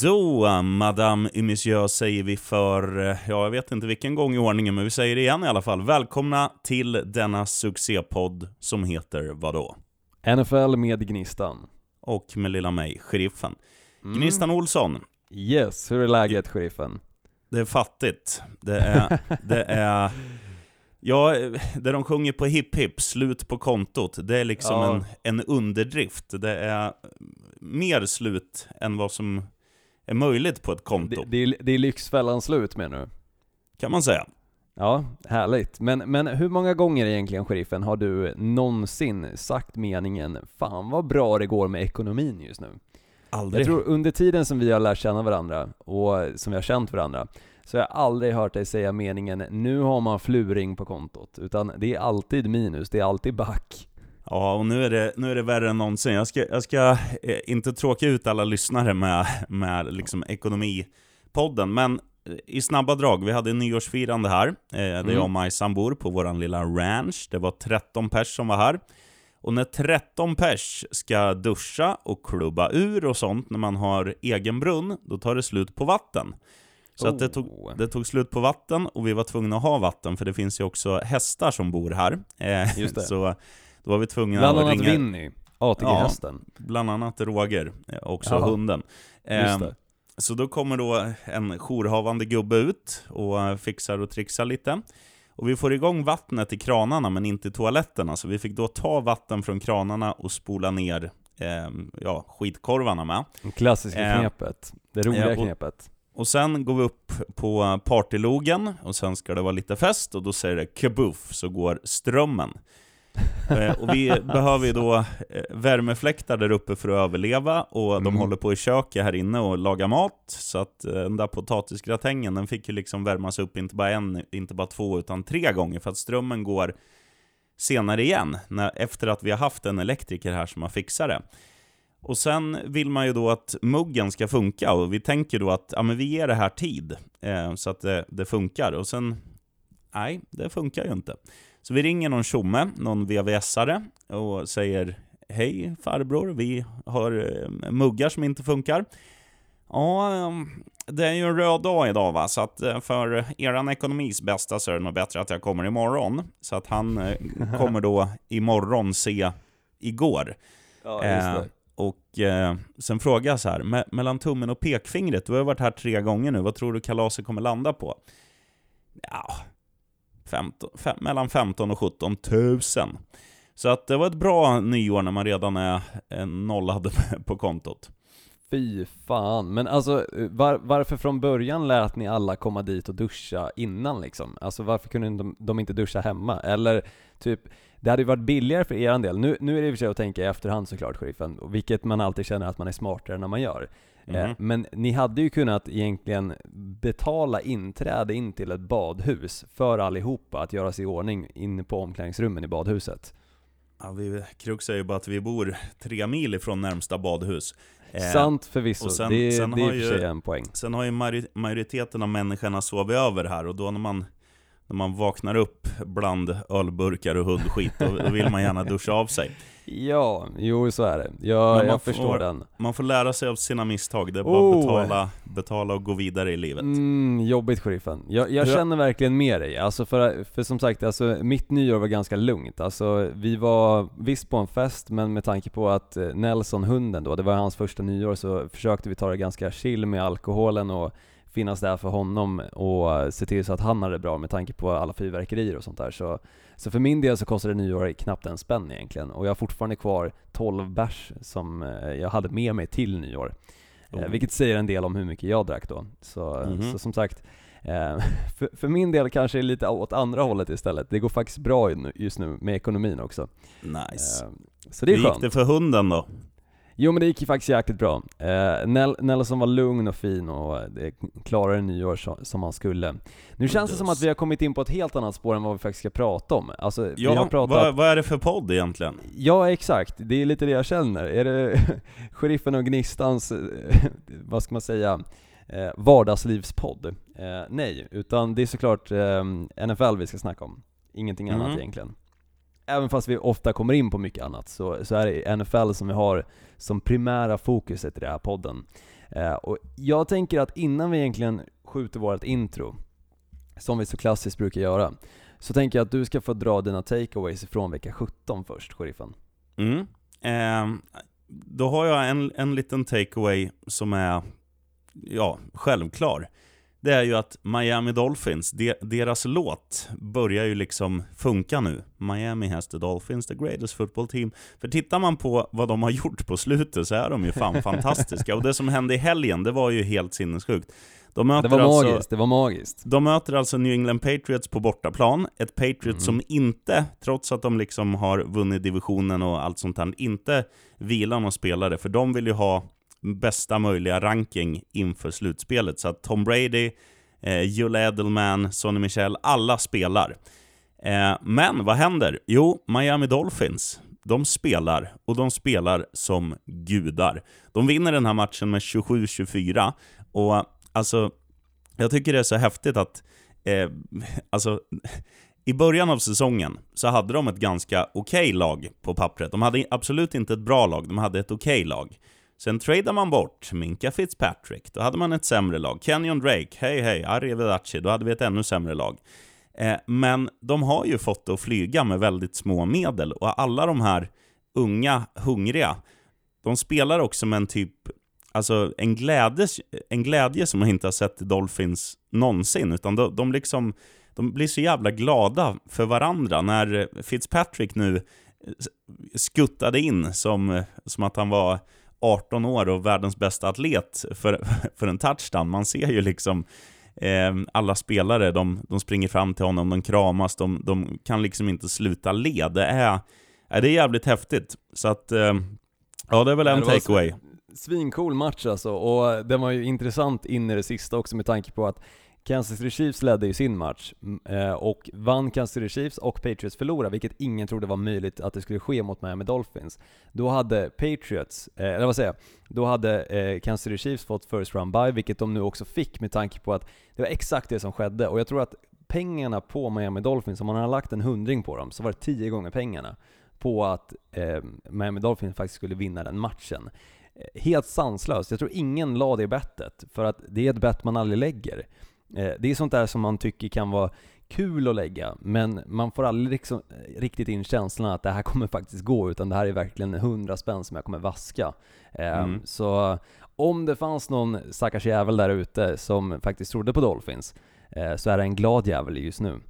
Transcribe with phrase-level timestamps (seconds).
[0.00, 2.98] Då, Madame et Monsieur, säger vi för,
[3.28, 5.62] ja, jag vet inte vilken gång i ordningen, men vi säger det igen i alla
[5.62, 5.82] fall.
[5.82, 9.76] Välkomna till denna succépodd som heter vadå?
[10.36, 11.66] NFL med Gnistan.
[12.00, 13.54] Och med lilla mig, Sheriffen.
[14.04, 14.20] Mm.
[14.20, 14.98] Gnistan Olsson.
[15.30, 17.00] Yes, hur är läget, Sheriffen?
[17.50, 18.42] Det är fattigt.
[18.60, 20.10] Det är, det är
[21.00, 21.34] Ja,
[21.74, 24.94] det de sjunger på hipp hipp, slut på kontot, det är liksom ja.
[24.94, 26.40] en, en underdrift.
[26.40, 26.92] Det är
[27.60, 29.42] mer slut än vad som
[30.08, 31.24] är möjligt på ett konto.
[31.24, 33.08] Det, det, är, det är Lyxfällan slut med nu.
[33.80, 34.26] Kan man säga.
[34.74, 35.80] Ja, härligt.
[35.80, 41.38] Men, men hur många gånger egentligen, sheriffen, har du någonsin sagt meningen Fan vad bra
[41.38, 42.68] det går med ekonomin just nu?
[43.30, 43.60] Aldrig.
[43.60, 46.92] Jag tror under tiden som vi har lärt känna varandra, och som vi har känt
[46.92, 47.26] varandra,
[47.64, 51.72] så jag har aldrig hört dig säga meningen nu har man fluring på kontot, utan
[51.76, 53.87] det är alltid minus, det är alltid back.
[54.30, 56.12] Ja, och nu är det, nu är det värre än någonsin.
[56.12, 62.00] Jag ska, jag ska eh, inte tråka ut alla lyssnare med, med liksom ekonomipodden, men
[62.46, 65.14] i snabba drag, vi hade nyårsfirande här, eh, där mm.
[65.14, 67.28] jag och Majsan bor på våran lilla ranch.
[67.30, 68.80] Det var 13 pers som var här.
[69.40, 74.60] Och när 13 pers ska duscha och klubba ur och sånt när man har egen
[74.60, 76.34] brunn, då tar det slut på vatten.
[76.94, 77.12] Så oh.
[77.12, 77.76] att det, tog, oh.
[77.76, 80.60] det tog slut på vatten och vi var tvungna att ha vatten för det finns
[80.60, 82.18] ju också hästar som bor här.
[82.38, 83.00] Eh, Just det.
[83.06, 83.34] Så
[83.88, 84.82] då var vi tvungna bland att ringa...
[84.82, 86.44] Bland annat Winnie, ATG-hästen.
[86.44, 88.50] Ja, bland annat Roger, eh, också Jaha.
[88.50, 88.82] hunden.
[89.24, 89.58] Eh,
[90.16, 94.82] så då kommer då en jourhavande gubbe ut och eh, fixar och trixar lite.
[95.36, 98.68] Och vi får igång vattnet i kranarna men inte i toaletterna, så vi fick då
[98.68, 103.24] ta vatten från kranarna och spola ner eh, ja, skitkorvarna med.
[103.54, 104.72] Klassiska eh, knepet.
[104.94, 105.90] Det roliga eh, och, knepet.
[106.14, 110.22] Och sen går vi upp på partylogen, och sen ska det vara lite fest, och
[110.22, 112.50] då säger det kabuff, så går strömmen.
[113.50, 114.96] Eh, och vi behöver ju då
[115.30, 118.04] eh, värmefläktar där uppe för att överleva, och mm.
[118.04, 121.26] de håller på i köket här inne och lagar mat, så att eh, den där
[121.26, 125.52] potatisgratängen, den fick ju liksom värmas upp inte bara en, inte bara två, utan tre
[125.52, 126.74] gånger, för att strömmen går
[127.56, 131.22] senare igen, när, efter att vi har haft en elektriker här som har fixat det.
[132.00, 135.72] Och sen vill man ju då att muggen ska funka, och vi tänker då att
[135.76, 139.16] ja, men vi ger det här tid, eh, så att det, det funkar, och sen,
[139.94, 141.16] nej, det funkar ju inte.
[141.68, 144.98] Så vi ringer någon tjomme, någon VVS-are, och säger
[145.28, 148.84] Hej farbror, vi har eh, muggar som inte funkar.
[149.68, 150.48] Ja, ehm,
[150.86, 154.58] det är ju en röd dag idag va, så att eh, för eran ekonomis bästa
[154.58, 156.22] så är det nog bättre att jag kommer imorgon.
[156.40, 157.16] Så att han eh,
[157.58, 159.30] kommer då imorgon se
[159.78, 160.34] igår.
[160.84, 161.42] Ja, eh,
[161.74, 165.60] och eh, sen frågar jag så här, me mellan tummen och pekfingret, du har varit
[165.60, 167.94] här tre gånger nu, vad tror du kalaset kommer landa på?
[169.02, 169.34] Ja,
[170.28, 172.98] 15, fem, mellan 15 och 17 tusen.
[173.54, 175.80] Så att det var ett bra nyår när man redan är
[176.26, 176.92] nollad
[177.24, 177.90] på kontot.
[178.50, 183.50] Fy fan, men alltså var, varför från början lät ni alla komma dit och duscha
[183.56, 184.38] innan liksom?
[184.40, 186.40] Alltså varför kunde de, de inte duscha hemma?
[186.40, 186.82] Eller
[187.18, 187.40] typ,
[187.80, 189.18] det hade ju varit billigare för er del.
[189.18, 191.84] Nu, nu är det i och för sig att tänka i efterhand såklart, sheriffen, vilket
[191.84, 193.68] man alltid känner att man är smartare när man gör.
[194.16, 194.36] Mm.
[194.38, 196.34] Men ni hade ju kunnat egentligen
[196.80, 201.82] betala inträde in till ett badhus för allihopa att göra sig i ordning inne på
[201.82, 203.14] omklädningsrummen i badhuset.
[203.82, 207.54] Ja, vi kruxar ju bara att vi bor tre mil ifrån närmsta badhus.
[207.92, 210.44] Eh, Sant förvisso, sen, det, sen det är i och för sig en poäng.
[210.52, 210.90] Sen har ju
[211.34, 214.04] majoriteten av människorna sovit över här och då när man
[214.68, 219.06] när man vaknar upp bland ölburkar och hundskit, då, då vill man gärna duscha av
[219.06, 219.36] sig.
[219.72, 221.10] Ja, jo så är det.
[221.20, 222.44] Jag, jag förstår får, den.
[222.56, 224.60] Man får lära sig av sina misstag, det är bara oh.
[224.60, 226.62] betala, betala och gå vidare i livet.
[226.62, 228.02] Mm, jobbigt sheriffen.
[228.08, 229.58] Jag, jag känner verkligen med dig.
[229.58, 232.60] Alltså för, för som sagt, alltså, mitt nyår var ganska lugnt.
[232.60, 237.04] Alltså, vi var visst på en fest, men med tanke på att eh, Nelson, hunden
[237.04, 240.70] då, det var hans första nyår, så försökte vi ta det ganska chill med alkoholen
[240.70, 240.92] och
[241.32, 244.52] finnas där för honom och se till så att han har det bra med tanke
[244.52, 245.90] på alla fyrverkerier och sånt där.
[245.90, 246.18] Så,
[246.56, 249.76] så för min del så kostade nyår knappt en spänn egentligen och jag har fortfarande
[249.76, 253.34] kvar 12 bärs som eh, jag hade med mig till nyår.
[253.92, 254.08] Oh.
[254.08, 255.86] Vilket säger en del om hur mycket jag drack då.
[256.00, 256.72] Så, mm -hmm.
[256.72, 257.22] så som sagt,
[257.62, 257.98] eh,
[258.38, 260.90] för, för, min del kanske är lite åt andra hållet istället.
[260.90, 263.28] Det går faktiskt bra just nu med ekonomin också.
[263.62, 264.26] Nice.
[264.70, 265.14] Så det är Hur skönt.
[265.14, 266.06] gick det för hunden då?
[266.80, 268.02] Jo men det gick ju faktiskt jäkligt bra.
[268.18, 268.66] Eh,
[268.98, 270.92] Nelson var lugn och fin och det
[271.24, 272.94] klarade nyår som, som han skulle.
[273.36, 275.42] Nu känns det som att vi har kommit in på ett helt annat spår än
[275.42, 276.50] vad vi faktiskt ska prata om.
[276.58, 277.56] Alltså, ja, vi har pratat...
[277.56, 279.00] vad, vad är det för podd egentligen?
[279.16, 281.04] Ja exakt, det är lite det jag känner.
[281.04, 281.60] Är det
[282.12, 283.32] Sheriffen och Gnistans,
[284.24, 285.00] vad ska man säga,
[285.48, 286.86] eh, vardagslivspodd?
[286.86, 289.24] Eh, nej, utan det är såklart eh,
[289.66, 290.62] NFL vi ska snacka om.
[290.92, 291.40] Ingenting mm.
[291.40, 291.94] annat egentligen
[292.68, 295.88] även fast vi ofta kommer in på mycket annat, så, så är det NFL som
[295.88, 296.24] vi har
[296.56, 298.66] som primära fokuset i den här podden.
[299.10, 302.76] Eh, och jag tänker att innan vi egentligen skjuter vårt intro,
[303.56, 304.92] som vi så klassiskt brukar göra,
[305.38, 309.14] så tänker jag att du ska få dra dina takeaways ifrån vecka 17 först, sheriffen.
[309.56, 309.86] Mm.
[310.20, 310.78] Eh,
[311.28, 314.22] då har jag en, en liten takeaway som är,
[314.92, 316.28] ja, självklar.
[316.80, 321.82] Det är ju att Miami Dolphins, de, deras låt börjar ju liksom funka nu.
[321.96, 324.30] Miami has the Dolphins, the greatest football team.
[324.60, 327.62] För tittar man på vad de har gjort på slutet så är de ju fan
[327.62, 328.36] fantastiska.
[328.36, 330.72] Och det som hände i helgen, det var ju helt sinnessjukt.
[331.14, 332.82] De det var alltså, magiskt, det var magiskt.
[332.84, 336.00] De möter alltså New England Patriots på bortaplan, ett Patriots mm.
[336.00, 340.44] som inte, trots att de liksom har vunnit divisionen och allt sånt här, inte
[340.78, 342.62] vilar någon spelare, för de vill ju ha
[343.02, 345.80] bästa möjliga ranking inför slutspelet.
[345.80, 346.70] Så att Tom Brady,
[347.22, 350.16] eh, Joel Edelman, Sonny Michel, alla spelar.
[350.82, 352.18] Eh, men vad händer?
[352.26, 357.22] Jo, Miami Dolphins, de spelar, och de spelar som gudar.
[357.52, 359.72] De vinner den här matchen med 27-24,
[360.12, 361.10] och alltså,
[361.76, 363.02] jag tycker det är så häftigt att,
[363.44, 363.70] eh,
[364.30, 364.60] alltså,
[365.44, 369.30] i början av säsongen så hade de ett ganska okej okay lag på pappret.
[369.30, 371.98] De hade absolut inte ett bra lag, de hade ett okej okay lag.
[372.38, 375.78] Sen tradar man bort Minka Fitzpatrick, då hade man ett sämre lag.
[375.82, 378.98] Kenyon Drake, hej hej, Arrivederci, då hade vi ett ännu sämre lag.
[379.54, 383.66] Eh, men de har ju fått det att flyga med väldigt små medel, och alla
[383.66, 384.10] de här
[384.54, 385.76] unga, hungriga,
[386.44, 387.72] de spelar också med en typ
[388.32, 389.46] alltså en glädje,
[389.90, 393.74] en glädje som man inte har sett i Dolphins någonsin, utan de, de, liksom,
[394.14, 396.42] de blir så jävla glada för varandra.
[396.42, 398.02] När Fitzpatrick nu
[399.14, 401.58] skuttade in som, som att han var
[402.00, 404.40] 18 år och världens bästa atlet för,
[404.76, 405.48] för en touchdown.
[405.48, 406.44] Man ser ju liksom
[406.96, 411.48] eh, alla spelare, de, de springer fram till honom, de kramas, de, de kan liksom
[411.48, 412.48] inte sluta le.
[412.48, 413.00] Det är,
[413.48, 414.54] det är jävligt häftigt.
[414.72, 415.34] Så att, eh,
[416.10, 417.12] ja det är väl en takeaway
[417.58, 421.52] svincool match alltså, och den var ju intressant in i det sista också med tanke
[421.52, 421.80] på att
[422.28, 423.94] Kansas City Chiefs ledde ju sin match
[424.24, 428.34] eh, och vann Kansas City Chiefs och Patriots förlorade, vilket ingen trodde var möjligt att
[428.34, 429.78] det skulle ske mot Miami Dolphins.
[430.12, 432.16] Då hade Patriots, eh, eller vad säger jag,
[432.48, 436.00] då hade eh, Kansas City Chiefs fått first round by, vilket de nu också fick
[436.00, 436.66] med tanke på att
[436.96, 438.08] det var exakt det som skedde.
[438.08, 438.54] Och jag tror att
[438.86, 442.00] pengarna på Miami Dolphins, om man har lagt en hundring på dem, så var det
[442.00, 442.96] tio gånger pengarna
[443.38, 443.94] på att
[444.70, 446.70] Miami Dolphins faktiskt skulle vinna den matchen
[447.34, 448.30] helt sanslöst.
[448.30, 451.66] Jag tror ingen la det bettet, för att det är ett bett man aldrig lägger.
[452.16, 453.90] Eh, det är sånt där som man tycker kan vara
[454.28, 458.22] kul att lägga, men man får aldrig liksom eh, riktigt in känslan att det här
[458.22, 461.52] kommer faktiskt gå, utan det här är verkligen hundra spänn som jag kommer vaska.
[461.92, 462.40] Eh, mm.
[462.44, 462.98] Så
[463.36, 467.34] om det fanns någon stackars jävel där ute som faktiskt trodde på Dolphins,
[467.96, 469.40] så är det en glad jävel just nu,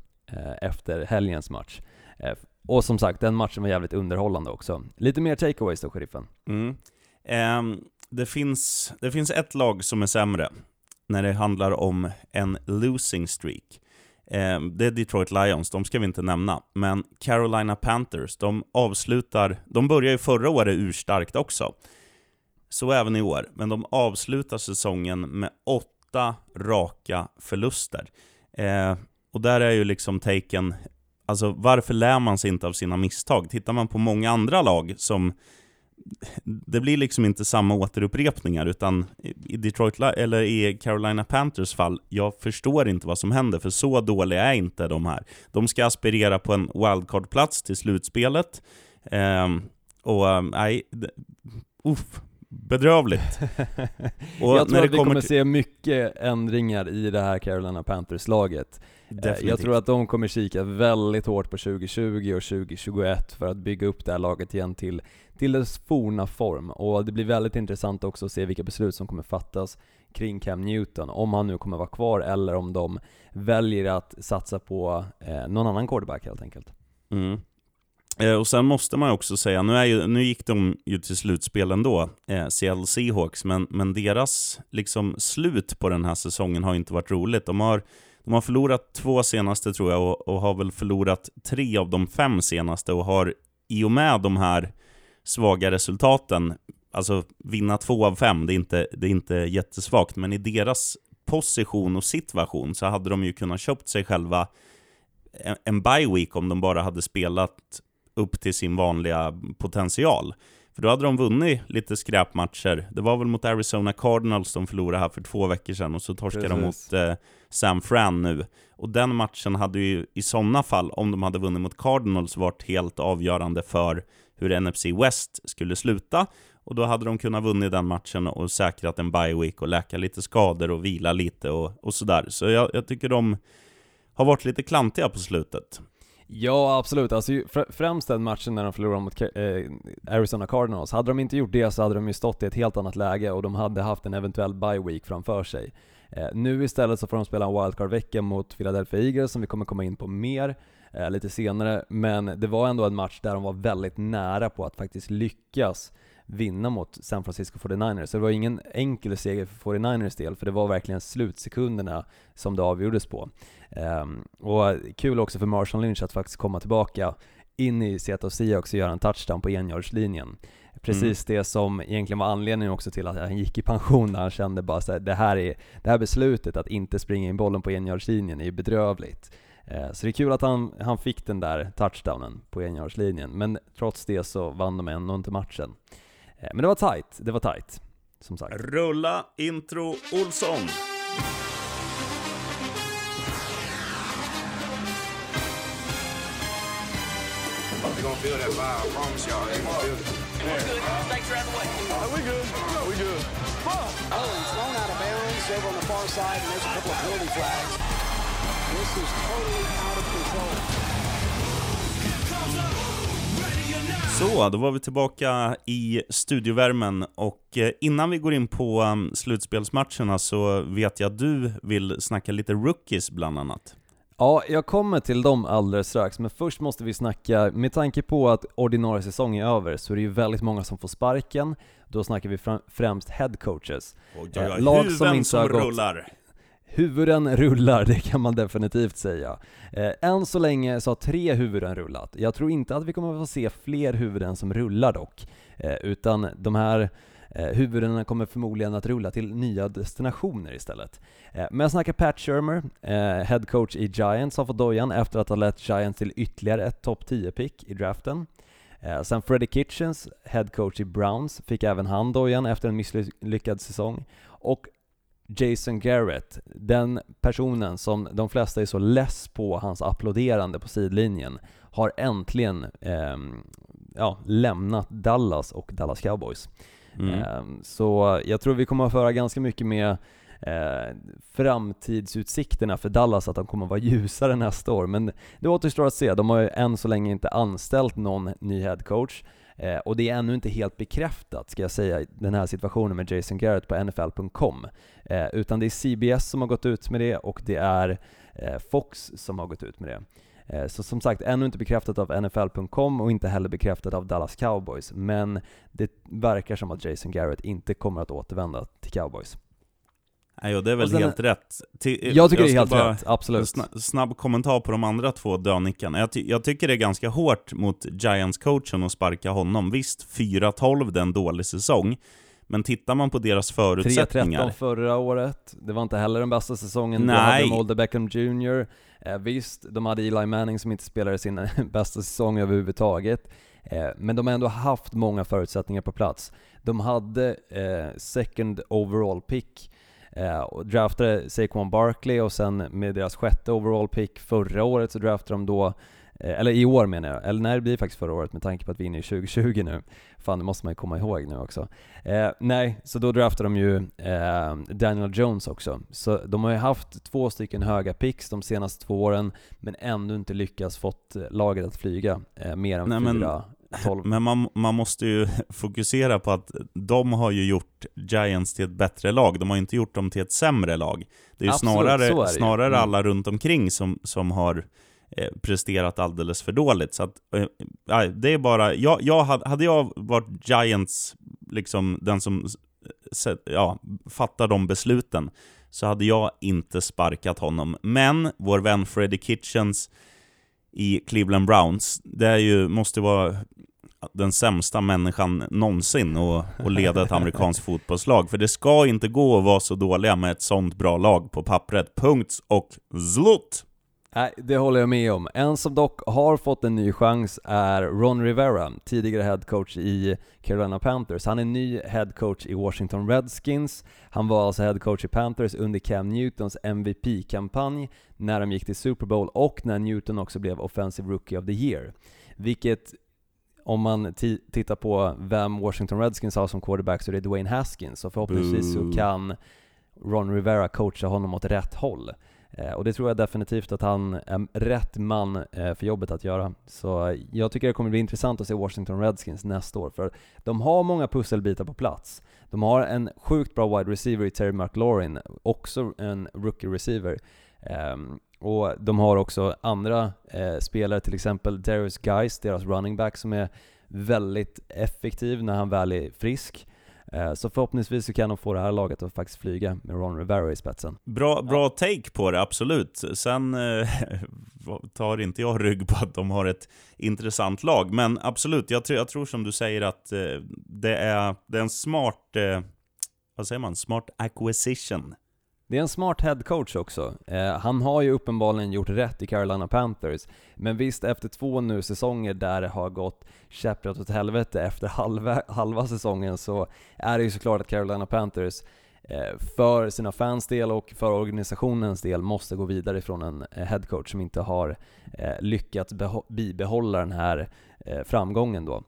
[0.60, 1.80] efter helgens match.
[2.68, 4.84] Och som sagt, den matchen var jävligt underhållande också.
[4.96, 6.26] Lite mer takeaways då, sheriffen.
[6.48, 6.76] Mm.
[7.24, 7.80] Eh,
[8.10, 10.48] det, finns, det finns ett lag som är sämre
[11.08, 13.80] när det handlar om en losing streak.
[14.30, 16.62] Eh, det är Detroit Lions, de ska vi inte nämna.
[16.74, 19.56] Men Carolina Panthers, de avslutar...
[19.66, 21.74] De började ju förra året urstarkt också.
[22.68, 23.48] Så även i år.
[23.54, 28.06] Men de avslutar säsongen med åtta raka förluster.
[28.58, 28.96] Eh,
[29.32, 30.74] och där är ju liksom taken...
[31.26, 33.50] Alltså varför lär man sig inte av sina misstag?
[33.50, 35.32] Tittar man på många andra lag som
[36.44, 39.06] det blir liksom inte samma återupprepningar, utan
[39.44, 44.00] i Detroit, eller i Carolina Panthers fall, jag förstår inte vad som händer, för så
[44.00, 45.24] dåliga är inte de här.
[45.52, 48.62] De ska aspirera på en wildcard-plats till slutspelet,
[49.10, 49.48] Eh,
[50.02, 50.82] och nej,
[51.84, 53.40] uff, bedrövligt.
[54.40, 58.80] Jag tror att vi kommer, kommer se mycket ändringar i det här Carolina Panthers-laget.
[59.08, 59.48] Definitivt.
[59.48, 63.86] Jag tror att de kommer kika väldigt hårt på 2020 och 2021 för att bygga
[63.86, 65.02] upp det här laget igen till,
[65.38, 66.70] till dess forna form.
[66.70, 69.78] Och det blir väldigt intressant också att se vilka beslut som kommer fattas
[70.12, 72.98] kring Cam Newton, om han nu kommer vara kvar eller om de
[73.32, 76.72] väljer att satsa på eh, någon annan quarterback helt enkelt.
[77.10, 77.40] Mm.
[78.20, 81.16] Eh, och sen måste man också säga, nu, är ju, nu gick de ju till
[81.16, 86.74] slutspel ändå, eh, Seattle Seahawks, men, men deras liksom, slut på den här säsongen har
[86.74, 87.46] inte varit roligt.
[87.46, 87.82] De har
[88.24, 92.06] de har förlorat två senaste tror jag och, och, har väl förlorat tre av de
[92.06, 93.34] fem senaste och har
[93.68, 94.72] i och med de här
[95.24, 96.54] svaga resultaten,
[96.92, 100.96] alltså vinna två av fem, det är inte, det är inte jättesvagt, men i deras
[101.26, 104.48] position och situation så hade de ju kunnat köpt sig själva
[105.32, 107.56] en, en bye week om de bara hade spelat
[108.18, 110.34] upp till sin vanliga potential.
[110.74, 112.88] För då hade de vunnit lite skräpmatcher.
[112.90, 116.14] Det var väl mot Arizona Cardinals de förlorade här för två veckor sedan och så
[116.14, 117.12] torskade de mot eh,
[117.50, 118.46] San Fran nu.
[118.76, 122.62] Och den matchen hade ju i sådana fall, om de hade vunnit mot Cardinals, varit
[122.62, 124.04] helt avgörande för
[124.36, 126.26] hur NFC West skulle sluta.
[126.64, 129.98] Och då hade de kunnat vunnit den matchen och säkrat en bye week och läka
[129.98, 132.26] lite skador och vila lite och, och sådär.
[132.28, 133.36] Så jag, jag tycker de
[134.14, 135.80] har varit lite klantiga på slutet.
[136.30, 137.12] Ja, absolut.
[137.12, 137.32] Alltså,
[137.68, 139.28] främst den matchen när de förlorade mot eh,
[140.14, 140.92] Arizona Cardinals.
[140.92, 143.30] Hade de inte gjort det så hade de ju stått i ett helt annat läge
[143.30, 145.72] och de hade haft en eventuell bye week framför sig.
[146.10, 149.64] Eh, nu istället så får de spela en wildcard-vecka mot Philadelphia Eagles som vi kommer
[149.64, 150.56] komma in på mer
[150.92, 151.84] eh, lite senare.
[151.88, 155.92] Men det var ändå en match där de var väldigt nära på att faktiskt lyckas
[156.28, 158.06] vinna mot San Francisco 49ers.
[158.06, 162.04] Så det var ingen enkel seger för 49ers del, för det var verkligen slutsekunderna
[162.34, 163.28] som det avgjordes på.
[164.02, 167.14] Um, och kul också för Marshall Lynch att faktiskt komma tillbaka
[167.56, 170.36] in i Seattle Seahawks och göra en touchdown på enjardslinjen.
[170.82, 171.38] Precis mm.
[171.38, 174.62] det som egentligen var anledningen också till att han gick i pension, när han kände
[174.62, 177.70] bara så här, det här, är, det här beslutet att inte springa in bollen på
[177.70, 179.30] enjardslinjen är ju bedrövligt.
[179.64, 183.58] Eh, så det är kul att han, han fick den där touchdownen på enjardslinjen, men
[183.78, 185.74] trots det så vann de ändå inte matchen.
[186.40, 187.80] Eh, men det var tight, det var tight.
[188.20, 188.54] Som sagt.
[188.54, 190.68] Rulla intro Olsson!
[197.98, 199.44] They're gonna feel that vibe, I promise y'all.
[199.46, 200.06] They're gonna feel it.
[200.38, 200.82] We're good.
[201.10, 201.66] Snakes are out the way.
[201.98, 202.46] Are we good?
[202.74, 203.22] No, we good.
[203.66, 206.90] Oh, he's thrown out of bounds over on the far side, and there's a couple
[206.94, 207.72] of penalty flags.
[208.70, 210.87] This is totally out of control.
[214.18, 219.10] Så, då var vi tillbaka i studiovärmen och eh, innan vi går in på um,
[219.14, 223.76] slutspelsmatcherna så vet jag att du vill snacka lite rookies bland annat.
[224.18, 228.28] Ja, jag kommer till dem alldeles strax, men först måste vi snacka, med tanke på
[228.28, 231.56] att ordinarie säsong är över, så är det ju väldigt många som får sparken,
[231.88, 233.96] då snackar vi främst headcoaches.
[234.16, 234.42] Oj, oj, oj.
[234.42, 236.08] Eh, lag som inte som har gått, rullar.
[236.70, 239.38] Huvuden rullar, det kan man definitivt säga.
[239.72, 242.14] Eh, än så länge så har tre huvuden rullat.
[242.18, 245.74] Jag tror inte att vi kommer att få se fler huvuden som rullar dock, eh,
[245.74, 246.90] utan de här
[247.30, 251.00] Eh, huvudena kommer förmodligen att rulla till nya destinationer istället.
[251.32, 255.18] Eh, men jag snackar Pat Shermer, eh, head coach i Giants, har fått dojan efter
[255.18, 258.26] att ha lett Giants till ytterligare ett topp 10-pick i draften.
[258.80, 263.60] Eh, sen Freddie Kitchens, head coach i Browns, fick även han dojan efter en misslyckad
[263.60, 264.04] säsong.
[264.24, 264.66] Och
[265.36, 271.38] Jason Garrett, den personen som de flesta är så less på hans applåderande på sidlinjen,
[271.60, 273.16] har äntligen eh,
[273.94, 276.48] ja, lämnat Dallas och Dallas Cowboys.
[276.98, 277.14] Mm.
[277.14, 279.96] Ehm, så jag tror vi kommer att föra ganska mycket med
[280.40, 280.96] eh,
[281.32, 284.86] framtidsutsikterna för Dallas, att de kommer att vara ljusare nästa år.
[284.86, 286.14] Men det återstår att se.
[286.14, 289.24] De har ju än så länge inte anställt någon ny headcoach.
[289.58, 293.10] Eh, och det är ännu inte helt bekräftat, ska jag säga, den här situationen med
[293.10, 294.66] Jason Garrett på NFL.com.
[295.04, 297.98] Eh, utan det är CBS som har gått ut med det och det är
[298.34, 300.02] eh, Fox som har gått ut med det.
[300.56, 304.36] Eh, så som sagt, ännu inte bekräftat av NFL.com och inte heller bekräftat av Dallas
[304.36, 304.92] Cowboys.
[304.92, 305.40] Men
[305.72, 309.38] det verkar som att Jason Garrett inte kommer att återvända till Cowboys.
[310.42, 311.60] Nej, och det är väl sen, helt rätt.
[311.78, 313.56] Till, jag tycker jag det är helt rätt, absolut.
[313.56, 315.98] En snabb kommentar på de andra två dönickarna.
[315.98, 319.70] Jag, ty jag, tycker det är ganska hårt mot Giants-coachen att sparka honom.
[319.70, 321.96] Visst, 4-12 det är en dålig säsong.
[322.46, 324.46] Men tittar man på deras förutsättningar...
[324.46, 327.02] 3-13 förra året, det var inte heller den bästa säsongen.
[327.02, 327.16] Nej.
[327.16, 328.66] Du hade Molde Beckham Jr.
[329.00, 333.28] Eh, visst, de hade Eli Manning som inte spelade sin bästa säsong överhuvudtaget.
[333.64, 336.32] Eh, men de har ändå haft många förutsättningar på plats.
[336.62, 339.70] De hade eh, second overall pick
[340.18, 344.98] eh, och draftade Saquon Barkley och sen med deras sjätte overall pick förra året så
[344.98, 345.74] draftade de då
[346.20, 348.64] Eh, eller i år menar jag, eller nej det blir faktiskt förra året med tanke
[348.64, 349.82] på att vi är inne i 2020 nu.
[350.18, 351.68] Fan det måste man ju komma ihåg nu också.
[352.04, 355.80] Eh, nej, så då draftade de ju eh, Daniel Jones också.
[355.90, 360.14] Så de har ju haft två stycken höga picks de senaste två åren, men ändå
[360.14, 362.20] inte lyckats fått laget att flyga
[362.56, 363.42] mer än nej, fyra, men...
[363.84, 364.06] 12.
[364.06, 368.70] Men man, man måste ju fokusera på att de har ju gjort Giants till ett
[368.70, 371.04] bättre lag, de har inte gjort dem till ett sämre lag.
[371.36, 372.28] Det är ju Absolut, snarare, är det.
[372.28, 372.80] snarare mm.
[372.80, 374.64] alla runt omkring som, som har
[375.16, 376.94] Eh, presterat alldeles för dåligt.
[376.94, 377.14] Så att,
[377.90, 381.16] äh, det är bara, jag, jag hade, hade jag varit Giants,
[381.50, 382.46] liksom den som
[383.44, 383.78] ja,
[384.10, 385.30] fattar de besluten,
[385.70, 387.76] så hade jag inte sparkat honom.
[387.82, 389.90] Men vår vän Freddie Kitchens
[390.78, 393.36] i Cleveland Browns, det är ju, måste vara
[394.12, 398.30] den sämsta människan någonsin att, att leda ett amerikanskt fotbollslag.
[398.30, 401.42] För det ska inte gå att vara så dåliga med ett sånt bra lag på
[401.42, 401.94] pappret.
[401.96, 402.68] Punkt och
[403.14, 403.64] zlut!
[404.18, 405.28] Nej, det håller jag med om.
[405.34, 410.78] En som dock har fått en ny chans är Ron Rivera, tidigare headcoach i Carolina
[410.78, 411.26] Panthers.
[411.26, 413.84] Han är ny headcoach i Washington Redskins.
[414.10, 419.06] Han var alltså headcoach i Panthers under Cam Newtons MVP-kampanj när de gick till Super
[419.06, 421.92] Bowl och när Newton också blev Offensive Rookie of the Year.
[422.36, 422.94] Vilket
[423.64, 424.14] om man
[424.52, 428.74] tittar på vem Washington Redskins har som quarterback så är det Dwayne Haskins, så förhoppningsvis
[428.74, 429.36] så kan
[430.04, 432.10] Ron Rivera coacha honom åt rätt håll.
[432.58, 436.24] Eh, och det tror jag definitivt att han är rätt man eh, för jobbet att
[436.24, 436.54] göra.
[436.66, 440.10] Så eh, jag tycker det kommer bli intressant att se Washington Redskins nästa år, för
[440.38, 442.22] de har många pusselbitar på plats.
[442.50, 447.18] De har en sjukt bra wide receiver i Terry McLaurin, också en rookie receiver.
[447.60, 450.12] Ehm, och de har också andra
[450.60, 453.48] spelare, till exempel Darius Geis, deras running back, som är
[453.88, 456.66] väldigt effektiv när han väl är frisk.
[457.12, 460.18] Eh, så förhoppningsvis så kan de få det här laget att faktiskt flyga med Ron
[460.18, 460.98] Rivera i spetsen.
[461.04, 463.04] Bra, bra take på det, absolut.
[463.14, 463.88] Sen eh,
[464.94, 468.96] tar inte jag rygg på att de har ett intressant lag, men absolut, jag, tror,
[468.96, 470.18] jag tror som du säger att eh,
[470.66, 472.60] det, är, det är en smart, eh,
[473.36, 475.14] vad säger man, smart acquisition
[475.68, 477.14] det är en smart headcoach också.
[477.26, 481.82] Eh, han har ju uppenbarligen gjort rätt i Carolina Panthers, men visst efter två nu
[481.82, 487.24] säsonger där det har gått käpprätt åt helvete efter halva, halva säsongen så är det
[487.24, 488.62] ju såklart att Carolina Panthers
[489.02, 493.64] eh, för sina fans del och för organisationens del måste gå vidare från en eh,
[493.64, 494.76] headcoach som inte har
[495.12, 495.94] eh, lyckats
[496.28, 497.48] bibehålla den här
[498.04, 498.82] framgången då.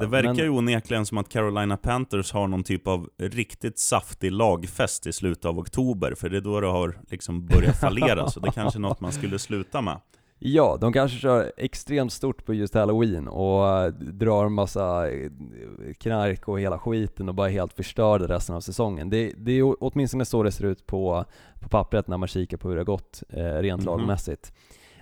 [0.00, 0.36] Det verkar Men...
[0.36, 5.44] ju onekligen som att Carolina Panthers har någon typ av riktigt saftig lagfest i slutet
[5.44, 8.78] av oktober, för det är då det har liksom börjat fallera, så det är kanske
[8.78, 10.00] är något man skulle sluta med.
[10.40, 15.06] Ja, de kanske kör extremt stort på just halloween och eh, drar massa
[15.98, 19.10] knark och hela skiten och bara helt förstör det resten av säsongen.
[19.10, 21.24] Det, det är åtminstone så det ser ut på,
[21.60, 23.84] på pappret när man kikar på hur det har gått eh, rent mm -hmm.
[23.84, 24.52] lagmässigt.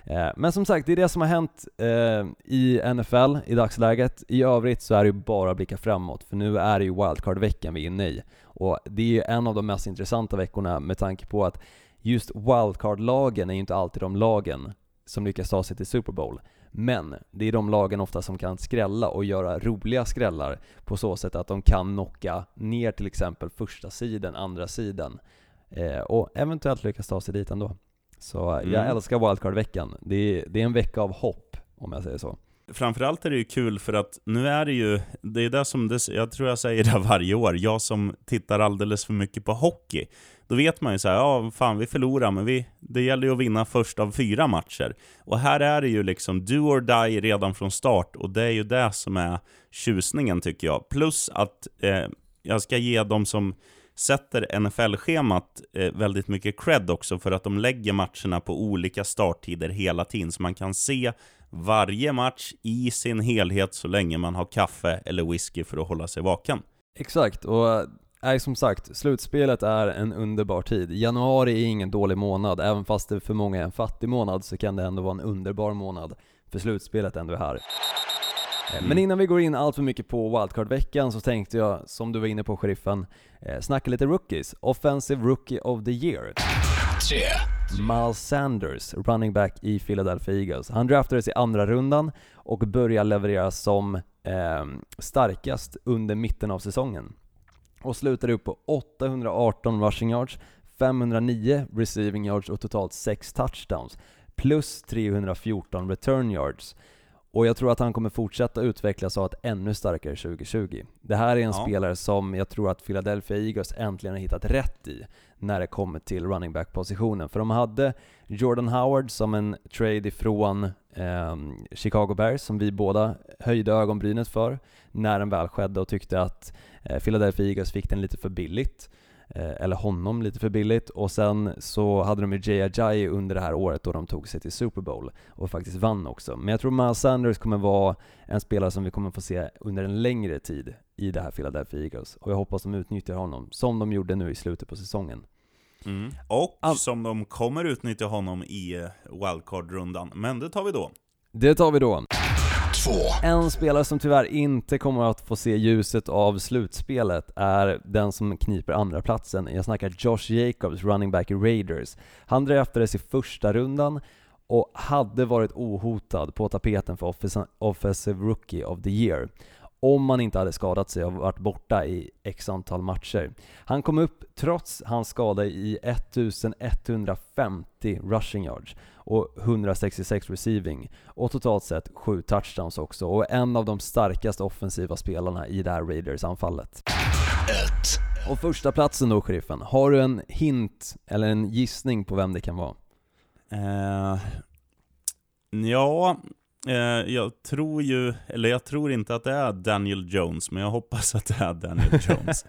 [0.09, 4.23] Eh, men som sagt, det är det som har hänt eh, i NFL i dagsläget.
[4.27, 6.93] I övrigt så är det ju bara att blicka framåt, för nu är det ju
[6.93, 8.23] wildcard-veckan vi är inne i.
[8.43, 11.59] Och det är ju en av de mest intressanta veckorna med tanke på att
[12.01, 14.73] just wildcard-lagen är ju inte alltid de lagen
[15.05, 16.41] som lyckas ta sig till Super Bowl.
[16.71, 21.15] Men det är de lagen ofta som kan skrälla och göra roliga skrällar på så
[21.15, 25.19] sätt att de kan knocka ner till exempel första sidan, andra sidan
[25.69, 27.75] eh, och eventuellt lyckas ta sig dit ändå.
[28.19, 28.73] Så mm.
[28.73, 29.97] jag älskar wildcard-veckan.
[30.01, 32.37] Det är, det är en vecka av hopp, om jag säger så.
[32.73, 35.87] Framförallt är det ju kul för att nu är det ju, det är det som,
[35.87, 39.53] det, jag tror jag säger det varje år, jag som tittar alldeles för mycket på
[39.53, 40.05] hockey.
[40.47, 43.33] Då vet man ju så här, ja fan vi förlorar, men vi, det gäller ju
[43.33, 44.95] att vinna först av fyra matcher.
[45.25, 48.51] Och här är det ju liksom do or die redan från start, och det är
[48.51, 49.39] ju det som är
[49.71, 50.89] tjusningen tycker jag.
[50.89, 52.05] Plus att eh,
[52.41, 53.55] jag ska ge dem som
[53.99, 59.69] sätter NFL-schemat eh, väldigt mycket cred också för att de lägger matcherna på olika starttider
[59.69, 61.13] hela tiden, så man kan se
[61.49, 66.07] varje match i sin helhet så länge man har kaffe eller whisky för att hålla
[66.07, 66.61] sig vaken.
[66.99, 67.83] Exakt, och eh,
[68.21, 70.91] Nej, som sagt, slutspelet är en underbar tid.
[70.91, 74.57] Januari är ingen dålig månad, även fast det för många är en fattig månad så
[74.57, 76.13] kan det ändå vara en underbar månad,
[76.51, 77.59] för slutspelet ändå är här.
[78.73, 78.89] Mm.
[78.89, 82.19] Men innan vi går in allt för mycket på wildcard-veckan så tänkte jag, som du
[82.19, 83.05] var inne på sheriffen,
[83.41, 84.55] eh, snacka lite rookies.
[84.59, 86.33] Offensive Rookie of the Year.
[87.09, 87.23] Tre.
[87.79, 90.69] Miles Sanders, running back i Philadelphia Eagles.
[90.69, 94.65] Han draftades i andra rundan och börjar leverera som eh,
[94.97, 97.13] starkast under mitten av säsongen.
[97.81, 100.39] Och slutade upp på 818 rushing yards,
[100.79, 103.97] 509 receiving yards och totalt 6 touchdowns,
[104.35, 106.75] plus 314 return yards.
[107.37, 110.83] Och jag tror att han kommer fortsätta utvecklas och ha ett ännu starkare 2020.
[111.01, 111.53] Det här är en ja.
[111.53, 115.03] spelare som jag tror att Philadelphia Eagles äntligen har hittat rätt i
[115.37, 117.29] när det kommer till running back-positionen.
[117.29, 117.93] För de hade
[118.27, 121.35] Jordan Howard som en trade ifrån eh,
[121.71, 124.59] Chicago Bears som vi båda höjde ögonbrynet för
[124.91, 128.89] när den väl skedde och tyckte att eh, Philadelphia Eagles fick den lite för billigt.
[129.37, 133.35] Eh, eller honom lite för billigt och sen så hade de ju Jay Ajayi under
[133.35, 136.37] det här året då de tog sig till Super Bowl och faktiskt vann också.
[136.37, 137.95] Men jag tror Miles Sanders kommer vara
[138.25, 141.79] en spelare som vi kommer få se under en längre tid i det här Philadelphia
[141.79, 145.25] Eagles och jag hoppas de utnyttjar honom som de gjorde nu i slutet på säsongen.
[145.85, 146.11] Mm.
[146.27, 150.91] Och All som de kommer utnyttja honom i eh, wildcard-rundan, men det tar vi då.
[151.31, 152.05] Det tar vi då.
[153.23, 158.37] En spelare som tyvärr inte kommer att få se ljuset av slutspelet är den som
[158.37, 159.49] kniper andra platsen.
[159.53, 161.97] Jag snackar Josh Jacobs, running back i Raiders.
[162.25, 164.01] Han draftades i första rundan
[164.47, 167.15] och hade varit ohotad på tapeten för
[167.59, 169.29] Offensive Rookie of the Year
[169.79, 173.31] om man inte hade skadat sig och varit borta i x antal matcher.
[173.65, 181.63] Han kom upp trots hans skada i 1150 rushing yards och 166 receiving och totalt
[181.63, 186.83] sett 7 touchdowns också och en av de starkaste offensiva spelarna i det här Raiders-anfallet.
[188.29, 189.61] Och första platsen då, sheriffen.
[189.61, 192.75] Har du en hint eller en gissning på vem det kan vara?
[193.53, 194.19] Uh,
[195.49, 196.17] ja,
[197.07, 201.15] jag tror ju, eller jag tror inte att det är Daniel Jones, men jag hoppas
[201.15, 202.45] att det är Daniel Jones.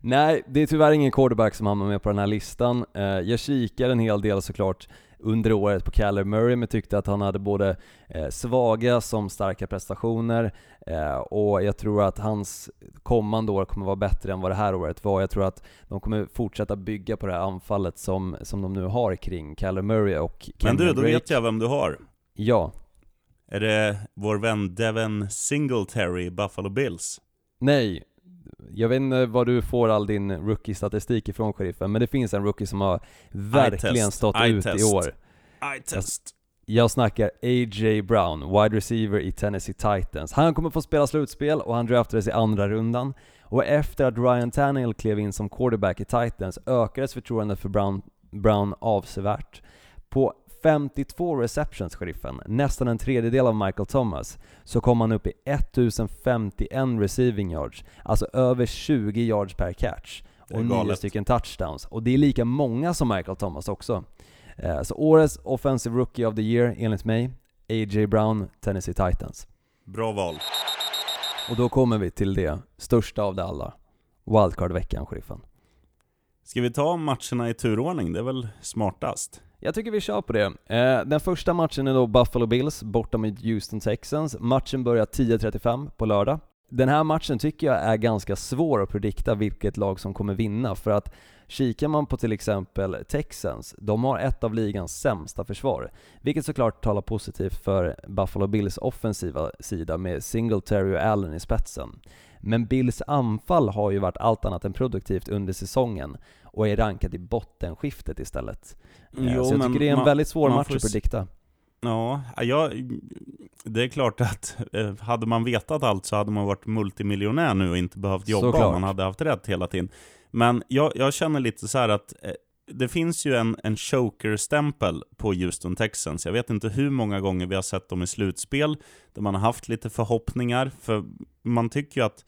[0.00, 2.84] Nej, det är tyvärr ingen quarterback som hamnar med på den här listan.
[2.94, 4.88] Eh, jag kikar en hel del såklart
[5.18, 7.76] under året på Kyler Murray, men tyckte att han hade både
[8.08, 10.52] eh, svaga som starka prestationer
[10.86, 12.70] eh, och jag tror att hans
[13.02, 15.20] kommande år kommer vara bättre än vad det här året var.
[15.20, 18.84] Jag tror att de kommer fortsätta bygga på det här anfallet som, som de nu
[18.84, 21.98] har kring Kyler Murray och Men Kenyon du, då vet jag vem du har.
[22.34, 22.72] Ja.
[23.50, 27.20] Är det vår vän Devin Singletary i Buffalo Bills?
[27.60, 28.04] Nej,
[28.70, 32.44] jag vet inte var du får all din rookie-statistik ifrån sheriffen, men det finns en
[32.44, 34.94] rookie som har verkligen stått ut i Eye-test.
[34.94, 35.14] år.
[35.74, 36.34] Eye-test.
[36.66, 38.02] Jag snackar A.J.
[38.02, 40.32] Brown, wide receiver i Tennessee Titans.
[40.32, 43.14] Han kommer få spela slutspel och han draftades i andra rundan.
[43.42, 48.02] Och efter att Ryan Tannehill klev in som quarterback i Titans ökades förtroendet för Brown,
[48.30, 49.62] Brown avsevärt.
[50.08, 55.32] På 52 receptions, sheriffen, nästan en tredjedel av Michael Thomas, så kom han upp i
[55.44, 60.22] 1051 receiving yards, alltså över 20 yards per catch.
[60.50, 61.84] Och nio stycken touchdowns.
[61.86, 64.04] Och det är lika många som Michael Thomas också.
[64.56, 67.30] Eh, Så årets Offensive Rookie of the Year enligt mig,
[67.68, 68.06] A.J.
[68.06, 69.48] Brown, Tennessee Titans.
[69.84, 70.34] Bra val.
[71.50, 73.74] Och då kommer vi till det största av det alla.
[74.24, 75.40] Wildcard-veckan, sheriffen.
[76.44, 78.12] Ska vi ta matcherna i turordning?
[78.12, 79.42] Det är väl smartast?
[79.60, 80.52] Jag tycker vi kör på det.
[80.66, 84.36] Eh, den första matchen är då Buffalo Bills borta mot Houston Texans.
[84.40, 86.40] Matchen börjar 10.35 på lördag.
[86.70, 90.74] Den här matchen tycker jag är ganska svår att predikta vilket lag som kommer vinna,
[90.74, 91.14] för att
[91.46, 95.90] kikar man på till exempel Texans, de har ett av ligans sämsta försvar,
[96.20, 102.00] vilket såklart talar positivt för Buffalo Bills offensiva sida med Singletary och Allen i spetsen.
[102.40, 107.14] Men Bills anfall har ju varit allt annat än produktivt under säsongen och är rankat
[107.14, 108.76] i bottenskiftet istället.
[109.18, 111.26] Eh, Jo, så jag tycker det är en man- väldigt svår match får att predikta.
[111.80, 112.72] Ja, jag,
[113.64, 117.70] det är klart att eh, hade man vetat allt så hade man varit multimiljonär nu
[117.70, 118.64] och inte behövt jobba Såklart.
[118.66, 119.88] om man hade haft rätt hela tiden.
[120.30, 122.30] Men jag, jag känner lite så här att eh,
[122.70, 126.26] det finns ju en, en choker-stämpel på Houston Texans.
[126.26, 128.76] Jag vet inte hur många gånger vi har sett dem i slutspel,
[129.12, 131.04] där man har haft lite förhoppningar, för
[131.42, 132.24] man tycker ju att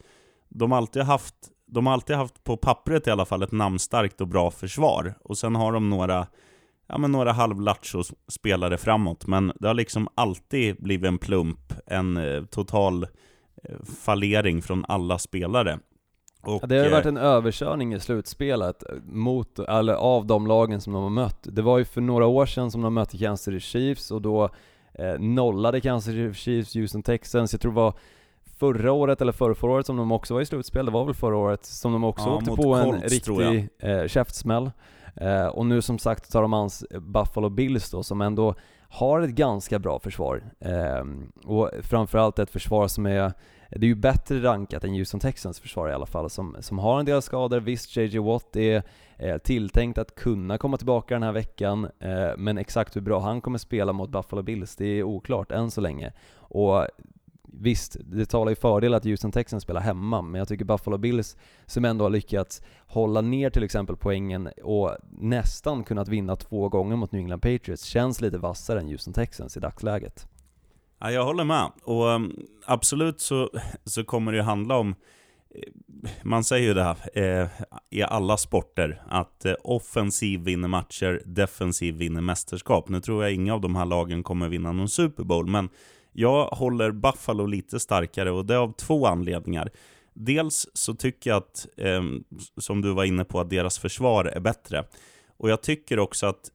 [0.49, 1.35] de alltid har haft,
[1.67, 5.13] de har alltid haft på pappret i alla fall ett namnstarkt och bra försvar.
[5.23, 6.27] Och sen har de några
[6.87, 12.17] ja, men några halvlattjo spelare framåt, men det har liksom alltid blivit en plump, en
[12.17, 15.79] eh, total eh, fallering från alla spelare.
[16.41, 20.81] Och, det har ju eh, varit en överkörning i slutspelet mot, eller av de lagen
[20.81, 21.39] som de har mött.
[21.43, 24.49] Det var ju för några år sedan som de mötte Kansas City Chiefs och då
[24.93, 27.53] eh, nollade Kansas City Chiefs Houston Texans.
[27.53, 27.93] Jag tror det var
[28.59, 31.13] förra året eller förra, förra året som de också var i slutspel, det var väl
[31.13, 33.39] förra året som de också Ja, åkte på en Colts, jag.
[33.39, 34.71] riktig eh, käftsmäll.
[35.15, 38.55] Eh, och nu som sagt tar de ans Buffalo Bills då, som ändå
[38.89, 40.43] har ett ganska bra försvar.
[40.59, 41.05] Eh,
[41.45, 43.33] och framförallt ett försvar som är
[43.79, 46.99] det är ju bättre rankat än Houston Texans försvar i alla fall, som, som har
[46.99, 47.59] en del skador.
[47.59, 48.83] Visst, JJ Watt är
[49.17, 53.41] eh, tilltänkt att kunna komma tillbaka den här veckan, eh, men exakt hur bra han
[53.41, 56.13] kommer spela mot Buffalo Bills, det är oklart än så länge.
[56.35, 56.87] Och
[57.43, 61.37] visst, det talar ju fördel att Houston Texans spelar hemma, men jag tycker Buffalo Bills,
[61.65, 66.95] som ändå har lyckats hålla ner till exempel poängen och nästan kunnat vinna två gånger
[66.95, 70.27] mot New England Patriots, känns lite vassare än Houston Texans i dagsläget.
[71.03, 71.71] Ja, jag håller med.
[71.83, 72.35] Och um,
[72.65, 73.49] absolut så,
[73.85, 74.95] så kommer det ju handla om,
[75.55, 77.47] eh, man säger ju det här eh,
[77.89, 82.89] i alla sporter, att eh, offensiv vinner matcher, defensiv vinner mästerskap.
[82.89, 85.69] Nu tror jag inga av de här lagen kommer vinna någon Super Bowl, men
[86.11, 89.71] jag håller Buffalo lite starkare och det är av två anledningar.
[90.13, 92.03] Dels så tycker jag att, eh,
[92.57, 94.85] som du var inne på, att deras försvar är bättre.
[95.37, 96.51] Och jag tycker också att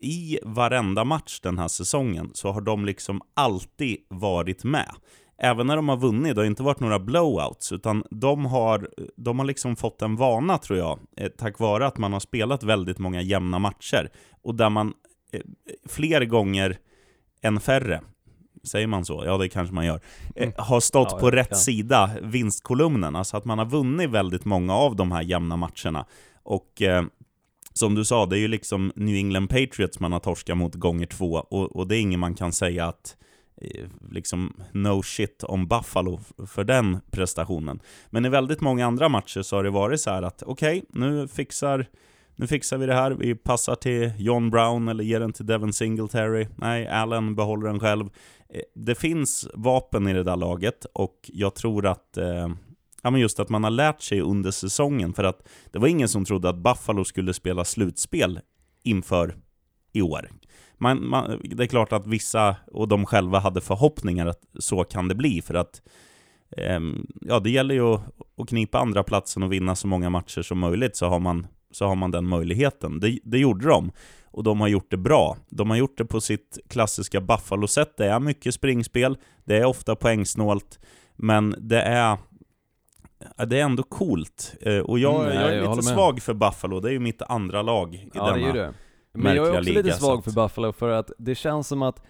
[0.00, 4.94] i varenda match den här säsongen så har de liksom alltid varit med.
[5.38, 9.38] Även när de har vunnit, det har inte varit några blowouts, utan de har, de
[9.38, 12.98] har liksom fått en vana tror jag, eh, tack vare att man har spelat väldigt
[12.98, 14.10] många jämna matcher.
[14.42, 14.92] Och där man
[15.32, 15.40] eh,
[15.88, 16.78] fler gånger
[17.42, 18.00] än färre,
[18.64, 19.22] säger man så?
[19.26, 20.00] Ja, det kanske man gör.
[20.36, 21.56] Eh, har stått Ja, på rätt ja.
[21.56, 23.16] sida, vinstkolumnen.
[23.16, 26.06] Alltså att man har vunnit väldigt många av de här jämna matcherna.
[26.42, 27.04] Och eh,
[27.74, 31.06] som du sa, det är ju liksom New England Patriots man har torskat mot gånger
[31.06, 33.16] två, och, och det är ingen man kan säga att
[33.60, 37.80] eh, liksom no shit om Buffalo för den prestationen.
[38.10, 41.28] Men i väldigt många andra matcher så har det varit så här att okej, nu
[41.28, 41.86] fixar
[42.36, 45.72] nu fixar vi det här, vi passar till John Brown eller ger den till Devin
[45.72, 46.46] Singletary.
[46.56, 48.04] Nej, Allen behåller den själv.
[48.48, 52.48] Eh, det finns vapen i det där laget och jag tror att eh,
[53.04, 56.08] Ja men just att man har lärt sig under säsongen, för att det var ingen
[56.08, 58.40] som trodde att Buffalo skulle spela slutspel
[58.82, 59.36] inför
[59.92, 60.30] i år.
[60.78, 65.08] Man, man, det är klart att vissa, och de själva, hade förhoppningar att så kan
[65.08, 65.82] det bli, för att
[66.56, 66.80] eh,
[67.20, 68.00] ja, det gäller ju att,
[68.38, 71.86] att knipa andra platsen och vinna så många matcher som möjligt, så har man, så
[71.86, 73.00] har man den möjligheten.
[73.00, 73.92] Det, det gjorde de,
[74.24, 75.36] och de har gjort det bra.
[75.48, 77.94] De har gjort det på sitt klassiska Buffalo-sätt.
[77.96, 80.78] Det är mycket springspel, det är ofta poängsnålt,
[81.16, 82.18] men det är
[83.46, 84.54] det är ändå coolt.
[84.60, 87.22] Eh, och jag, mm, jag är jag lite svag för Buffalo, det är ju mitt
[87.22, 88.74] andra lag i ja, denna det är det.
[89.12, 92.02] Men jag är också lite svag för Buffalo för att det känns som att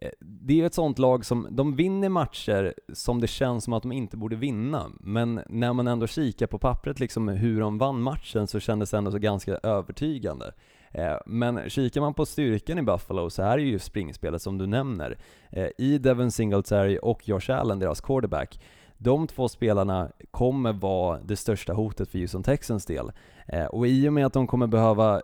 [0.00, 3.72] eh, det är ju ett sånt lag som, de vinner matcher som det känns som
[3.72, 7.78] att de inte borde vinna, men när man ändå kikar på pappret liksom hur de
[7.78, 10.52] vann matchen så kändes det ändå så ganska övertygande.
[10.90, 14.66] Eh, men kikar man på styrkan i Buffalo så är det ju springspelet som du
[14.66, 15.18] nämner.
[15.78, 18.60] I Devin Singletary och Josh Allen, deras quarterback,
[19.02, 23.12] de två spelarna kommer vara det största hotet för Houston Texans del.
[23.46, 25.22] Eh, och i och med att de kommer behöva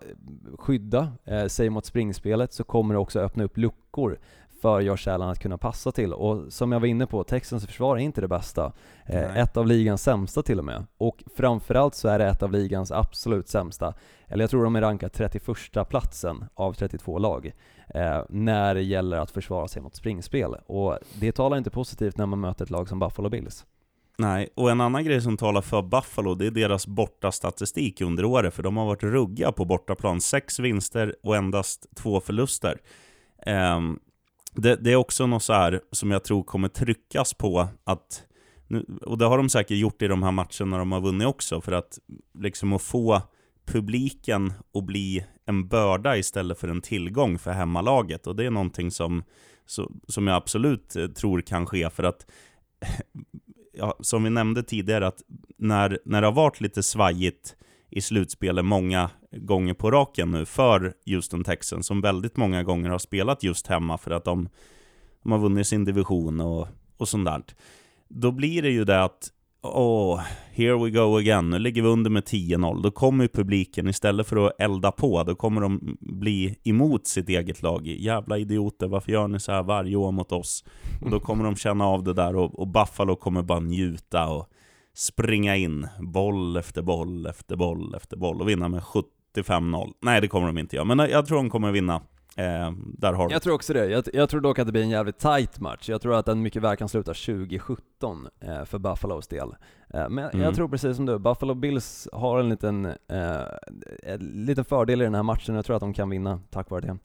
[0.58, 4.18] skydda eh, sig mot springspelet så kommer det också öppna upp luckor
[4.62, 6.12] för Josh Allen att kunna passa till.
[6.12, 8.72] Och som jag var inne på, Texans försvar är inte det bästa.
[9.06, 10.86] Eh, ett av ligans sämsta till och med.
[10.98, 13.94] Och framförallt så är det ett av ligans absolut sämsta.
[14.26, 17.52] Eller jag tror de är rankat 31 platsen av 32 lag.
[17.94, 20.56] Eh, när det gäller att försvara sig mot springspel.
[20.66, 23.66] Och det talar inte positivt när man möter ett lag som Buffalo Bills.
[24.18, 28.54] Nej, och en annan grej som talar för Buffalo, det är deras bortastatistik under året,
[28.54, 30.20] för de har varit rugga på bortaplan.
[30.20, 32.80] Sex vinster och endast två förluster.
[33.46, 34.00] Um,
[34.56, 38.24] det, det, är också något så här som jag tror kommer tryckas på att,
[39.02, 41.72] och det har de säkert gjort i de här matcherna de har vunnit också, för
[41.72, 41.98] att
[42.38, 43.22] liksom att få
[43.66, 48.26] publiken att bli en börda istället för en tillgång för hemmalaget.
[48.26, 49.24] Och det är någonting som,
[50.08, 52.26] som jag absolut eh, tror kan ske, för att
[53.72, 55.22] ja, som vi nämnde tidigare, att
[55.56, 57.56] när, när det har varit lite svajigt
[57.96, 62.98] i slutspelet många gånger på raken nu för Houston Texans, som väldigt många gånger har
[62.98, 64.48] spelat just hemma för att de,
[65.22, 67.42] de har vunnit sin division och, och sånt där.
[68.08, 69.32] Då blir det ju det att
[69.62, 70.20] Åh, oh,
[70.52, 71.50] here we go again.
[71.50, 72.82] Nu ligger vi under med 10-0.
[72.82, 77.28] Då kommer ju publiken, istället för att elda på, då kommer de bli emot sitt
[77.28, 77.86] eget lag.
[77.86, 80.64] Jävla idioter, varför gör ni så här varje år mot oss?
[81.02, 84.48] Och då kommer de känna av det där och, och Buffalo kommer bara njuta och
[84.96, 89.92] springa in boll efter boll efter boll efter boll och vinna med 75-0.
[90.02, 92.02] Nej, det kommer de inte göra, men jag tror de kommer vinna
[92.38, 93.86] Eh, där har jag tror också det.
[93.86, 95.88] Jag, jag, tror dock att det blir en jävligt tight match.
[95.88, 99.48] Jag tror att den mycket väl kan sluta 2017 eh, för Buffalos del.
[99.94, 100.40] Eh, men mm.
[100.40, 103.40] jag tror precis som du, Buffalo Bills har en liten, eh,
[104.02, 105.54] en liten fördel i den här matchen.
[105.54, 106.98] Jag tror att de kan vinna tack vare det.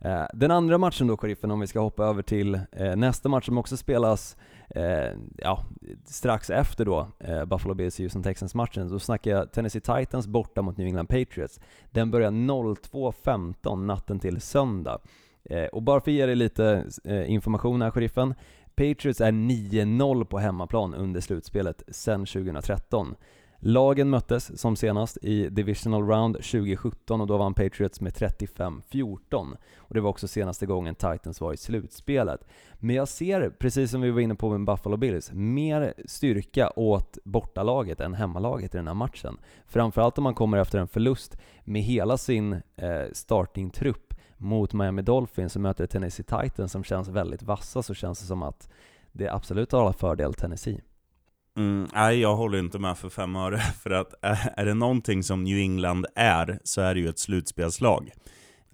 [0.00, 3.46] Eh, den andra matchen då, sheriffen, om vi ska hoppa över till eh, nästa match
[3.46, 4.36] som också spelas
[4.70, 5.64] eh, ja,
[6.04, 10.76] strax efter då eh, Buffalo Bills Houston Texans-matchen, så snackar jag Tennessee Titans borta mot
[10.76, 11.60] New England Patriots.
[11.90, 14.98] Den börjar 02.15 natten till söndag.
[15.44, 18.34] Eh, och bara för att ge dig lite eh, information här, sheriffen,
[18.74, 23.14] Patriots är 9-0 på hemmaplan under slutspelet sedan 2013.
[23.60, 29.56] Lagen möttes som senast i Divisional Round 2017 och då vann Patriots med 35-14.
[29.76, 32.40] Och det var också senaste gången Titans var i slutspelet.
[32.74, 37.18] Men jag ser, precis som vi var inne på med Buffalo Bills, mer styrka åt
[37.24, 39.38] bortalaget än hemmalaget i den här matchen.
[39.66, 45.52] Framförallt om man kommer efter en förlust med hela sin eh, startingtrupp mot Miami Dolphins
[45.52, 48.68] som möter Tennessee Titans som känns väldigt vassa så känns det som att
[49.12, 50.80] det absolut har alla fördel Tennessee.
[51.58, 53.58] Mm, nej, jag håller inte med för fem öre.
[53.82, 54.14] För att
[54.56, 58.12] är det någonting som New England är, så är det ju ett slutspelslag.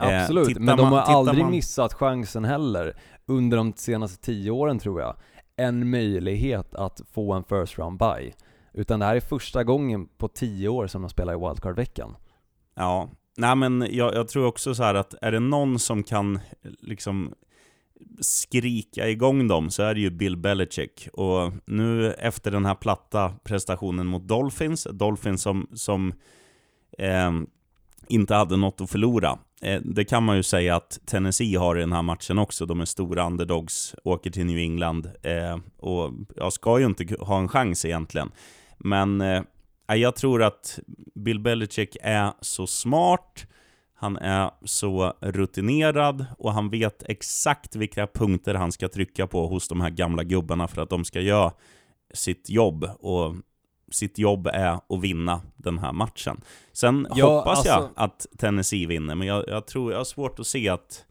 [0.02, 1.50] Eh, Absolut, eh, men de har aldrig man...
[1.50, 5.16] missat chansen heller under de senaste tio åren tror jag.
[5.56, 8.32] En möjlighet att få en first round bye.
[8.72, 12.16] Utan det här är första gången på tio år som de spelar i wildcard-veckan.
[12.74, 17.34] Ja, nej men jag, jag, tror också så att är det någon som kan liksom
[18.20, 21.08] skrika igång dem så är det ju Bill Belichick.
[21.12, 26.12] Och nu efter den här platta prestationen mot Dolphins, Dolphins som, som
[26.98, 27.32] eh,
[28.08, 29.38] inte hade något att förlora.
[29.62, 32.66] Eh, det kan man ju säga att Tennessee har i den här matchen också.
[32.66, 37.38] De är stora underdogs, åker till New England eh, och jag ska ju inte ha
[37.38, 38.30] en chans egentligen.
[38.78, 39.42] Men eh,
[39.86, 40.78] jag tror att
[41.14, 43.46] Bill Belichick är så smart
[43.94, 49.68] han är så rutinerad och han vet exakt vilka punkter han ska trycka på hos
[49.68, 51.52] de här gamla gubbarna för att de ska göra
[52.14, 52.84] sitt jobb.
[52.98, 53.34] Och
[53.90, 56.40] sitt jobb är att vinna den här matchen.
[56.72, 57.72] Sen ja, hoppas alltså...
[57.72, 61.04] jag att Tennessee vinner, men jag, jag, tror jag har svårt att se att,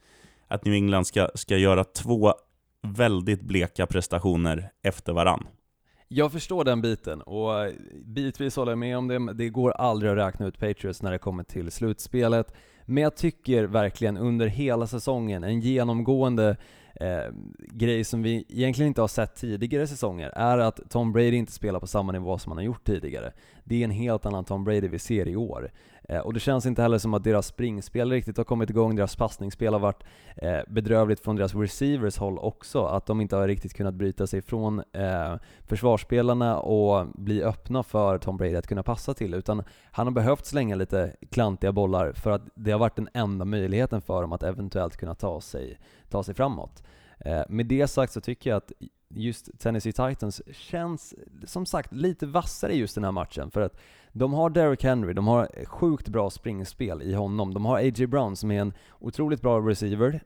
[0.48, 2.34] att New England ska, ska göra två
[2.82, 5.48] väldigt bleka prestationer efter varann.
[6.08, 7.72] Jag förstår den biten och
[8.06, 9.34] bitvis håller jag med om det.
[9.34, 12.54] Det går aldrig att räkna ut Patriots när det kommer till slutspelet.
[12.86, 16.58] Men jag tycker verkligen under hela säsongen, en genomgående
[16.96, 21.52] eh, grej som vi egentligen inte har sett tidigare säsonger, är att Tom Brady inte
[21.52, 23.34] spelar på samma nivå som han har gjort tidigare.
[23.64, 25.72] Det är en helt annan Tom Brady vi ser i år.
[26.10, 29.16] Eh, och det känns inte heller som att deras springspel riktigt har kommit igång, deras
[29.16, 30.04] passningsspel har varit
[30.36, 34.42] eh, bedrövligt från deras receivers håll också, att de inte har riktigt kunnat bryta sig
[34.42, 35.36] från eh,
[35.68, 40.46] försvarsspelarna och bli öppna för Tom Brady att kunna passa till, utan han har behövt
[40.46, 44.44] slänga lite klantiga bollar för att det har varit den enda möjligheten för dem att
[44.44, 46.84] eventuellt kunna ta sig, ta sig framåt.
[47.50, 48.72] Med det sagt så tycker jag att
[49.16, 53.52] just Tennessee Titans känns, som sagt, lite vassare i just den här matchen.
[53.52, 53.78] För att
[54.12, 57.54] de har Derrick Henry, de har sjukt bra springspel i honom.
[57.54, 58.08] De har A.J.
[58.08, 60.24] Brown som är en otroligt bra receiver.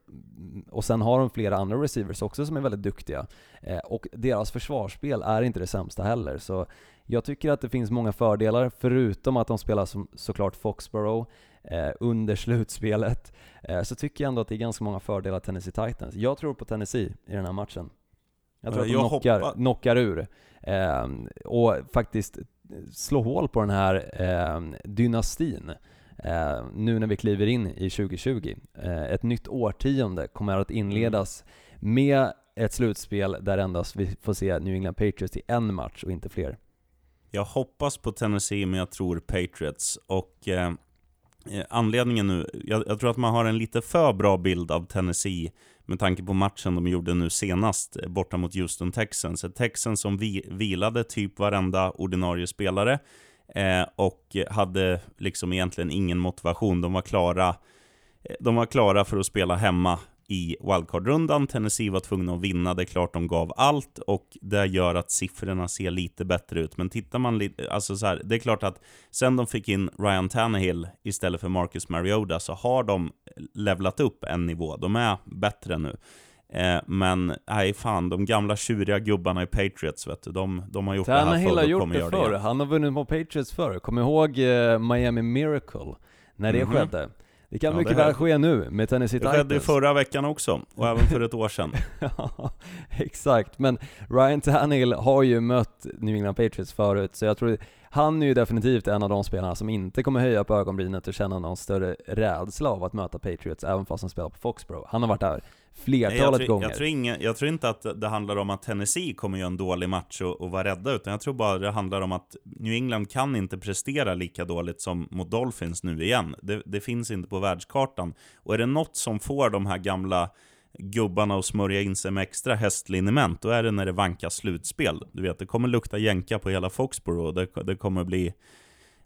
[0.72, 3.28] Och sen har de flera andra receivers också som är väldigt duktiga.
[3.62, 6.38] Eh, och deras försvarsspel är inte det sämsta heller.
[6.38, 6.66] Så
[7.06, 11.28] jag tycker att det finns många fördelar, förutom att de spelar som, såklart Foxborough
[11.64, 13.34] eh, under slutspelet.
[13.64, 16.16] Eh, så tycker jag ändå att det är ganska många fördelar Tennessee Titans.
[16.16, 17.90] Jag tror på Tennessee i den här matchen.
[18.62, 19.54] Jag tror att de jag knockar, hoppa...
[19.54, 20.28] knockar ur.
[20.62, 21.08] Eh,
[21.46, 22.38] och faktiskt
[22.92, 25.72] slå hål på den här eh, dynastin.
[26.24, 28.56] Eh, nu när vi kliver in i 2020.
[28.84, 31.44] Eh, ett nytt årtionde kommer att inledas
[31.80, 36.12] med ett slutspel där endast vi får se New England Patriots i en match och
[36.12, 36.58] inte fler.
[37.32, 40.00] Jag hoppas på Tennessee, men jag tror Patriots.
[40.08, 40.72] Och eh,
[41.70, 45.52] anledningen nu, jag, jag, tror att man har en lite för bra bild av Tennessee
[45.88, 49.44] med tanke på matchen de gjorde nu senast eh, borta mot Houston Texans.
[49.44, 53.00] Ett Texans som vi, vilade typ varenda ordinarie spelare
[53.56, 56.82] eh, och hade liksom egentligen ingen motivation.
[56.82, 57.50] De var klara
[58.24, 61.48] eh, de var klara för att spela hemma i wildcard-rundan.
[61.48, 65.12] Tennessee var tvungna att vinna, det är klart de gav allt och det gör att
[65.12, 66.78] siffrorna ser lite bättre ut.
[66.78, 69.90] Men tittar man lite, alltså så här, det är klart att sen de fick in
[70.00, 73.12] Ryan Tannehill istället för Marcus Mariota så har de
[73.54, 74.78] levlat upp en nivå.
[74.78, 75.98] De är bättre nu.
[76.50, 80.96] Eh, men nej fan, de gamla tjuriga gubbarna i Patriots vet du, de, de har
[80.96, 83.80] gjort Tannehill det här förr har gjort det förr, han har vunnit mot Patriots förr.
[83.80, 85.96] Kom ihåg eh, Miami Miracle,
[86.36, 86.80] när det mm -hmm.
[86.80, 87.10] skedde.
[87.50, 89.38] Det kan ja, mycket det väl ske nu med Tennessee Titans.
[89.38, 91.74] Det skedde förra veckan också, och även för ett år sedan.
[92.18, 92.52] ja,
[92.90, 93.60] exakt.
[93.60, 93.78] Men
[94.10, 97.58] Ryan Tannehill har ju mött New England Patriots förut, så jag tror
[97.90, 101.14] han är ju definitivt en av de spelarna som inte kommer höja på ögonbrynet och
[101.14, 104.88] känna någon större rädsla av att möta Patriots, även fast han spelar på Foxborough.
[104.90, 105.44] Han har varit där
[105.78, 106.68] flertalet jag tror, gånger.
[106.68, 109.58] Jag tror, ingen, jag tror, inte att det handlar om att Tennessee kommer göra en
[109.58, 112.74] dålig match och, och vara rädda, utan jag tror bara det handlar om att New
[112.74, 116.36] England kan inte prestera lika dåligt som mot Dolphins nu igen.
[116.42, 118.14] Det, det finns inte på världskartan.
[118.36, 120.30] Och är det något som får de här gamla
[120.80, 125.04] gubbarna att smörja in sig med extra hästliniment, då är det när det vankas slutspel.
[125.12, 128.34] Du vet, det kommer lukta jänka på hela Foxborough, det, det kommer bli...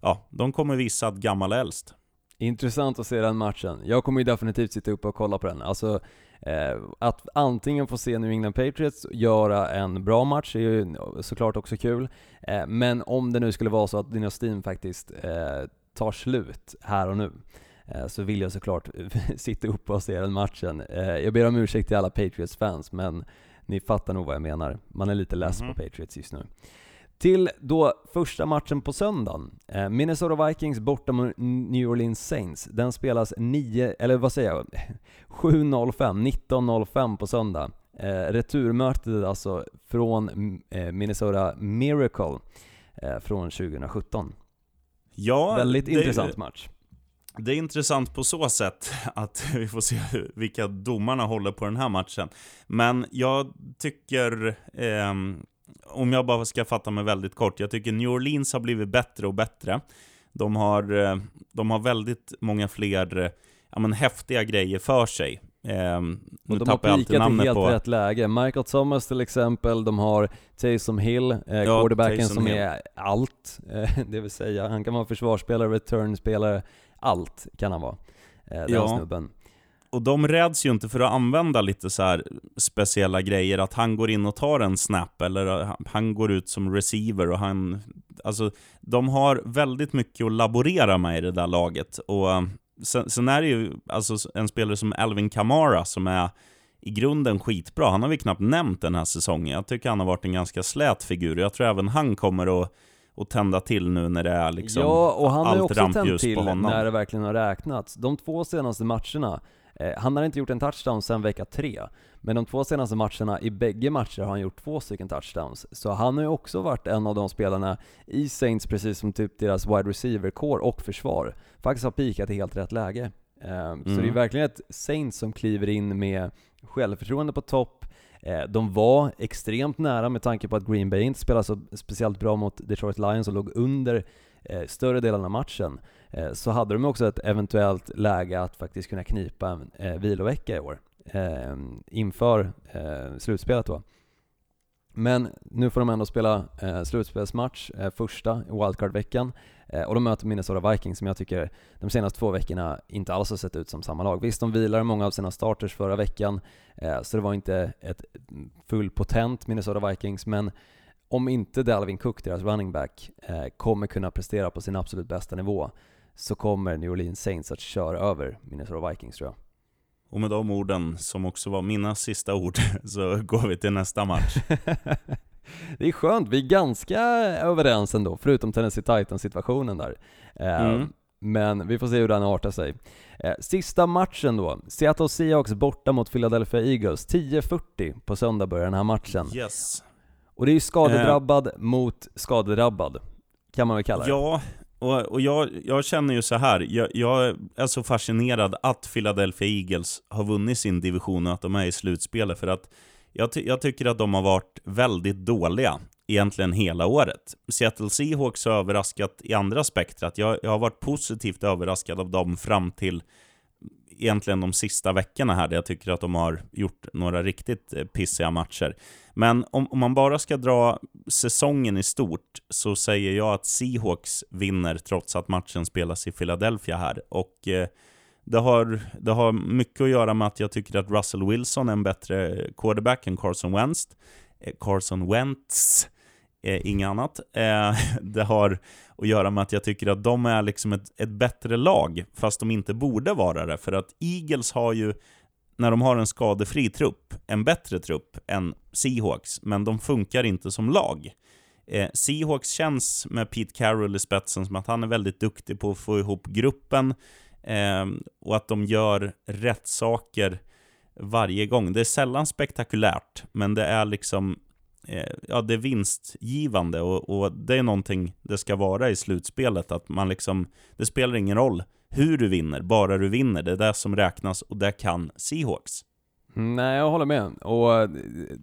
[0.02, 1.96] Ja, de kommer visa att gammal äldst.
[2.38, 3.82] Intressant att se den matchen.
[3.86, 5.62] Jag kommer ju definitivt sitta uppe och kolla på den.
[5.62, 6.00] Alltså,
[7.00, 11.78] att antingen få se New England Patriots göra en bra match är ju såklart också
[11.78, 12.10] kul,
[12.42, 17.08] eh, men om det nu skulle vara så att dynastin faktiskt eh, tar slut här
[17.08, 17.32] och nu,
[18.08, 18.90] så vill jag såklart
[19.36, 20.84] sitta uppe och se den matchen.
[21.24, 23.26] Jag ber om ursäkt till alla Patriots-fans, men
[23.66, 24.78] ni fattar nog vad jag menar.
[24.88, 25.78] Man är lite less mm -hmm.
[25.78, 26.46] på Patriots just nu.
[27.22, 29.60] Till då första matchen på söndagen.
[29.68, 32.64] Eh, Minnesota Vikings borta mot New Orleans Saints.
[32.64, 34.68] Den spelas 9, eller vad säger jag?
[35.30, 37.72] 7.05, 19.05 på söndag.
[38.00, 40.30] Eh, returmötet alltså från
[40.70, 42.40] eh, Minnesota Miracle
[43.22, 44.34] från 2017.
[45.16, 46.70] Ja, Väldigt det, intressant match.
[47.38, 50.00] Det är intressant på så sätt att vi får se
[50.36, 52.30] vilka domarna håller på den här matchen.
[52.68, 55.14] Men jag tycker eh,
[55.86, 59.28] om jag bara ska fatta mig väldigt kort, jag tycker New Orleans har blivit bättre
[59.28, 59.82] och bättre.
[60.34, 61.18] De har, eh,
[61.52, 63.32] de har väldigt många fler
[63.72, 65.42] ja, men, häftiga grejer för sig.
[65.64, 66.02] Eh,
[66.44, 67.68] nu de har pikat i helt på...
[67.68, 68.28] rätt läge.
[68.28, 70.30] Michael Thomas till exempel, de har
[70.62, 72.58] Taysom Hill, eh, ja, quarterbacken Taysom som Hill.
[72.58, 73.60] är allt.
[73.72, 76.64] Eh, det vill säga, han kan vara försvarsspelare, returnspelare,
[77.00, 77.98] allt kan han vara.
[78.46, 78.98] Eh, den ja.
[78.98, 79.30] snubben
[79.92, 82.22] och de räds ju inte för att använda lite så
[82.58, 86.74] speciella grejer, att han går in och tar en snap, eller han går ut som
[86.74, 87.82] receiver och han...
[88.24, 88.52] Alltså,
[88.82, 91.98] de har väldigt mycket att laborera med i det där laget.
[91.98, 92.28] Och
[92.84, 96.30] sen, sen är det ju alltså en spelare som Alvin Kamara som är
[96.82, 97.90] i grunden skitbra.
[97.90, 99.56] Han har vi knappt nämnt den här säsongen.
[99.56, 101.38] Jag tycker han har varit en ganska slät figur.
[101.38, 102.74] Jag tror även han kommer att
[103.16, 106.20] och tända till nu när det är liksom Ja, och han har ju också tänt
[106.20, 107.94] till när det verkligen har räknats.
[107.94, 109.61] De två senaste matcherna Eh,
[109.98, 111.82] han har inte gjort en touchdown sedan vecka tre,
[112.22, 115.66] men de två senaste matcherna, i bägge matcher har han gjort två stycken touchdowns.
[115.72, 119.40] Så han har ju också varit en av de spelarna i Saints, precis som typ
[119.40, 123.12] deras wide receiver-core och försvar, faktiskt har pikat i helt rätt läge.
[123.42, 123.84] Mm.
[123.84, 124.14] Så det är mm.
[124.14, 126.32] verkligen ett Saints som kliver in med
[126.64, 127.86] självförtroende på topp,
[128.22, 132.20] Eh, de var extremt nära med tanke på att Green Bay inte spelade så speciellt
[132.20, 134.06] bra mot Detroit Lions och låg under
[134.44, 135.80] eh, större delen av matchen.
[136.12, 140.56] Eh, så hade de också ett eventuellt läge att faktiskt kunna knipa eh, en vilovecka
[140.56, 141.56] i år eh,
[141.88, 142.54] inför
[143.20, 143.82] slutspelet då.
[144.94, 149.32] Men nu får de ändå spela eh, slutspelsmatch, eh, första wildcard-veckan,
[149.68, 151.50] eh, och de möter Minnesota Vikings som jag tycker
[151.80, 154.22] de senaste två veckorna inte alls har sett ut som samma lag.
[154.22, 156.42] Visst, de vilar många av sina starters förra veckan,
[156.76, 158.06] eh, så det var inte ett
[158.68, 160.52] fullpotent Minnesota Vikings, men
[161.10, 165.36] om inte Dalvin Cook, deras running back, eh, kommer kunna prestera på sin absolut bästa
[165.36, 165.72] nivå,
[166.22, 169.36] så kommer New Orleans Saints att köra över Minnesota Vikings tror jag.
[170.10, 174.06] Och med de orden, som också var mina sista ord, så går vi till nästa
[174.06, 174.36] match.
[175.78, 179.98] det är skönt, vi är ganska överens ändå, förutom Tennessee Titans-situationen där.
[180.36, 180.94] Eh, mm.
[181.20, 182.74] Men vi får se hur den artar sig.
[183.20, 187.08] Eh, sista matchen då, Seattle Seahawks borta mot Philadelphia Eagles.
[187.08, 189.28] 10.40 på söndag börjar den här matchen.
[189.36, 189.84] Yes.
[190.36, 192.98] Och det är ju skadedrabbad uh, mot skadedrabbad,
[193.54, 194.10] kan man väl kalla det?
[194.10, 194.42] Ja,
[194.82, 199.48] och, och jag, jag, känner ju så här, jag, jag, är så fascinerad att Philadelphia
[199.48, 202.70] Eagles har vunnit sin division och att de är i slutspelet, för att
[203.14, 207.36] jag, ty jag tycker att de har varit väldigt dåliga egentligen hela året.
[207.52, 210.18] Seattle Seahawks har överraskat i andra spektrat.
[210.18, 213.04] Jag, jag har varit positivt överraskad av dem fram till
[214.02, 217.86] egentligen de sista veckorna här, där jag tycker att de har gjort några riktigt eh,
[217.86, 218.76] pissiga matcher.
[219.14, 220.80] Men om, om, man bara ska dra
[221.12, 226.78] säsongen i stort, så säger jag att Seahawks vinner trots att matchen spelas i Philadelphia
[226.78, 227.02] här.
[227.10, 227.68] Och eh,
[228.26, 231.74] det, har, det har mycket att göra med att jag tycker att Russell Wilson är
[231.74, 233.88] en bättre quarterback än Carson Wentz.
[234.40, 235.88] Eh, Carson Wentz
[236.44, 237.20] eh, inget annat.
[237.34, 238.60] Eh, det har
[238.98, 242.40] att göra med att jag tycker att de är liksom ett, ett bättre lag, fast
[242.40, 243.58] de inte borde vara det.
[243.58, 244.94] För att Eagles har ju,
[245.58, 250.52] när de har en skadefri trupp, en bättre trupp än Seahawks, men de funkar inte
[250.52, 251.12] som lag.
[251.68, 255.72] Eh, Seahawks känns med Pete Carroll i spetsen som att han är väldigt duktig på
[255.72, 256.94] att få ihop gruppen
[257.44, 257.86] eh,
[258.22, 260.40] och att de gör rätt saker
[261.00, 261.74] varje gång.
[261.74, 264.40] Det är sällan spektakulärt, men det är liksom
[264.88, 269.72] Eh, ja, det är vinstgivande och, och, det är någonting det ska vara i slutspelet.
[269.72, 273.44] Att man liksom, det spelar ingen roll hur du vinner, bara du vinner.
[273.44, 275.82] Det är det som räknas och det kan Seahawks.
[276.36, 277.34] Mm, nej, jag håller med.
[277.42, 277.90] Och eh,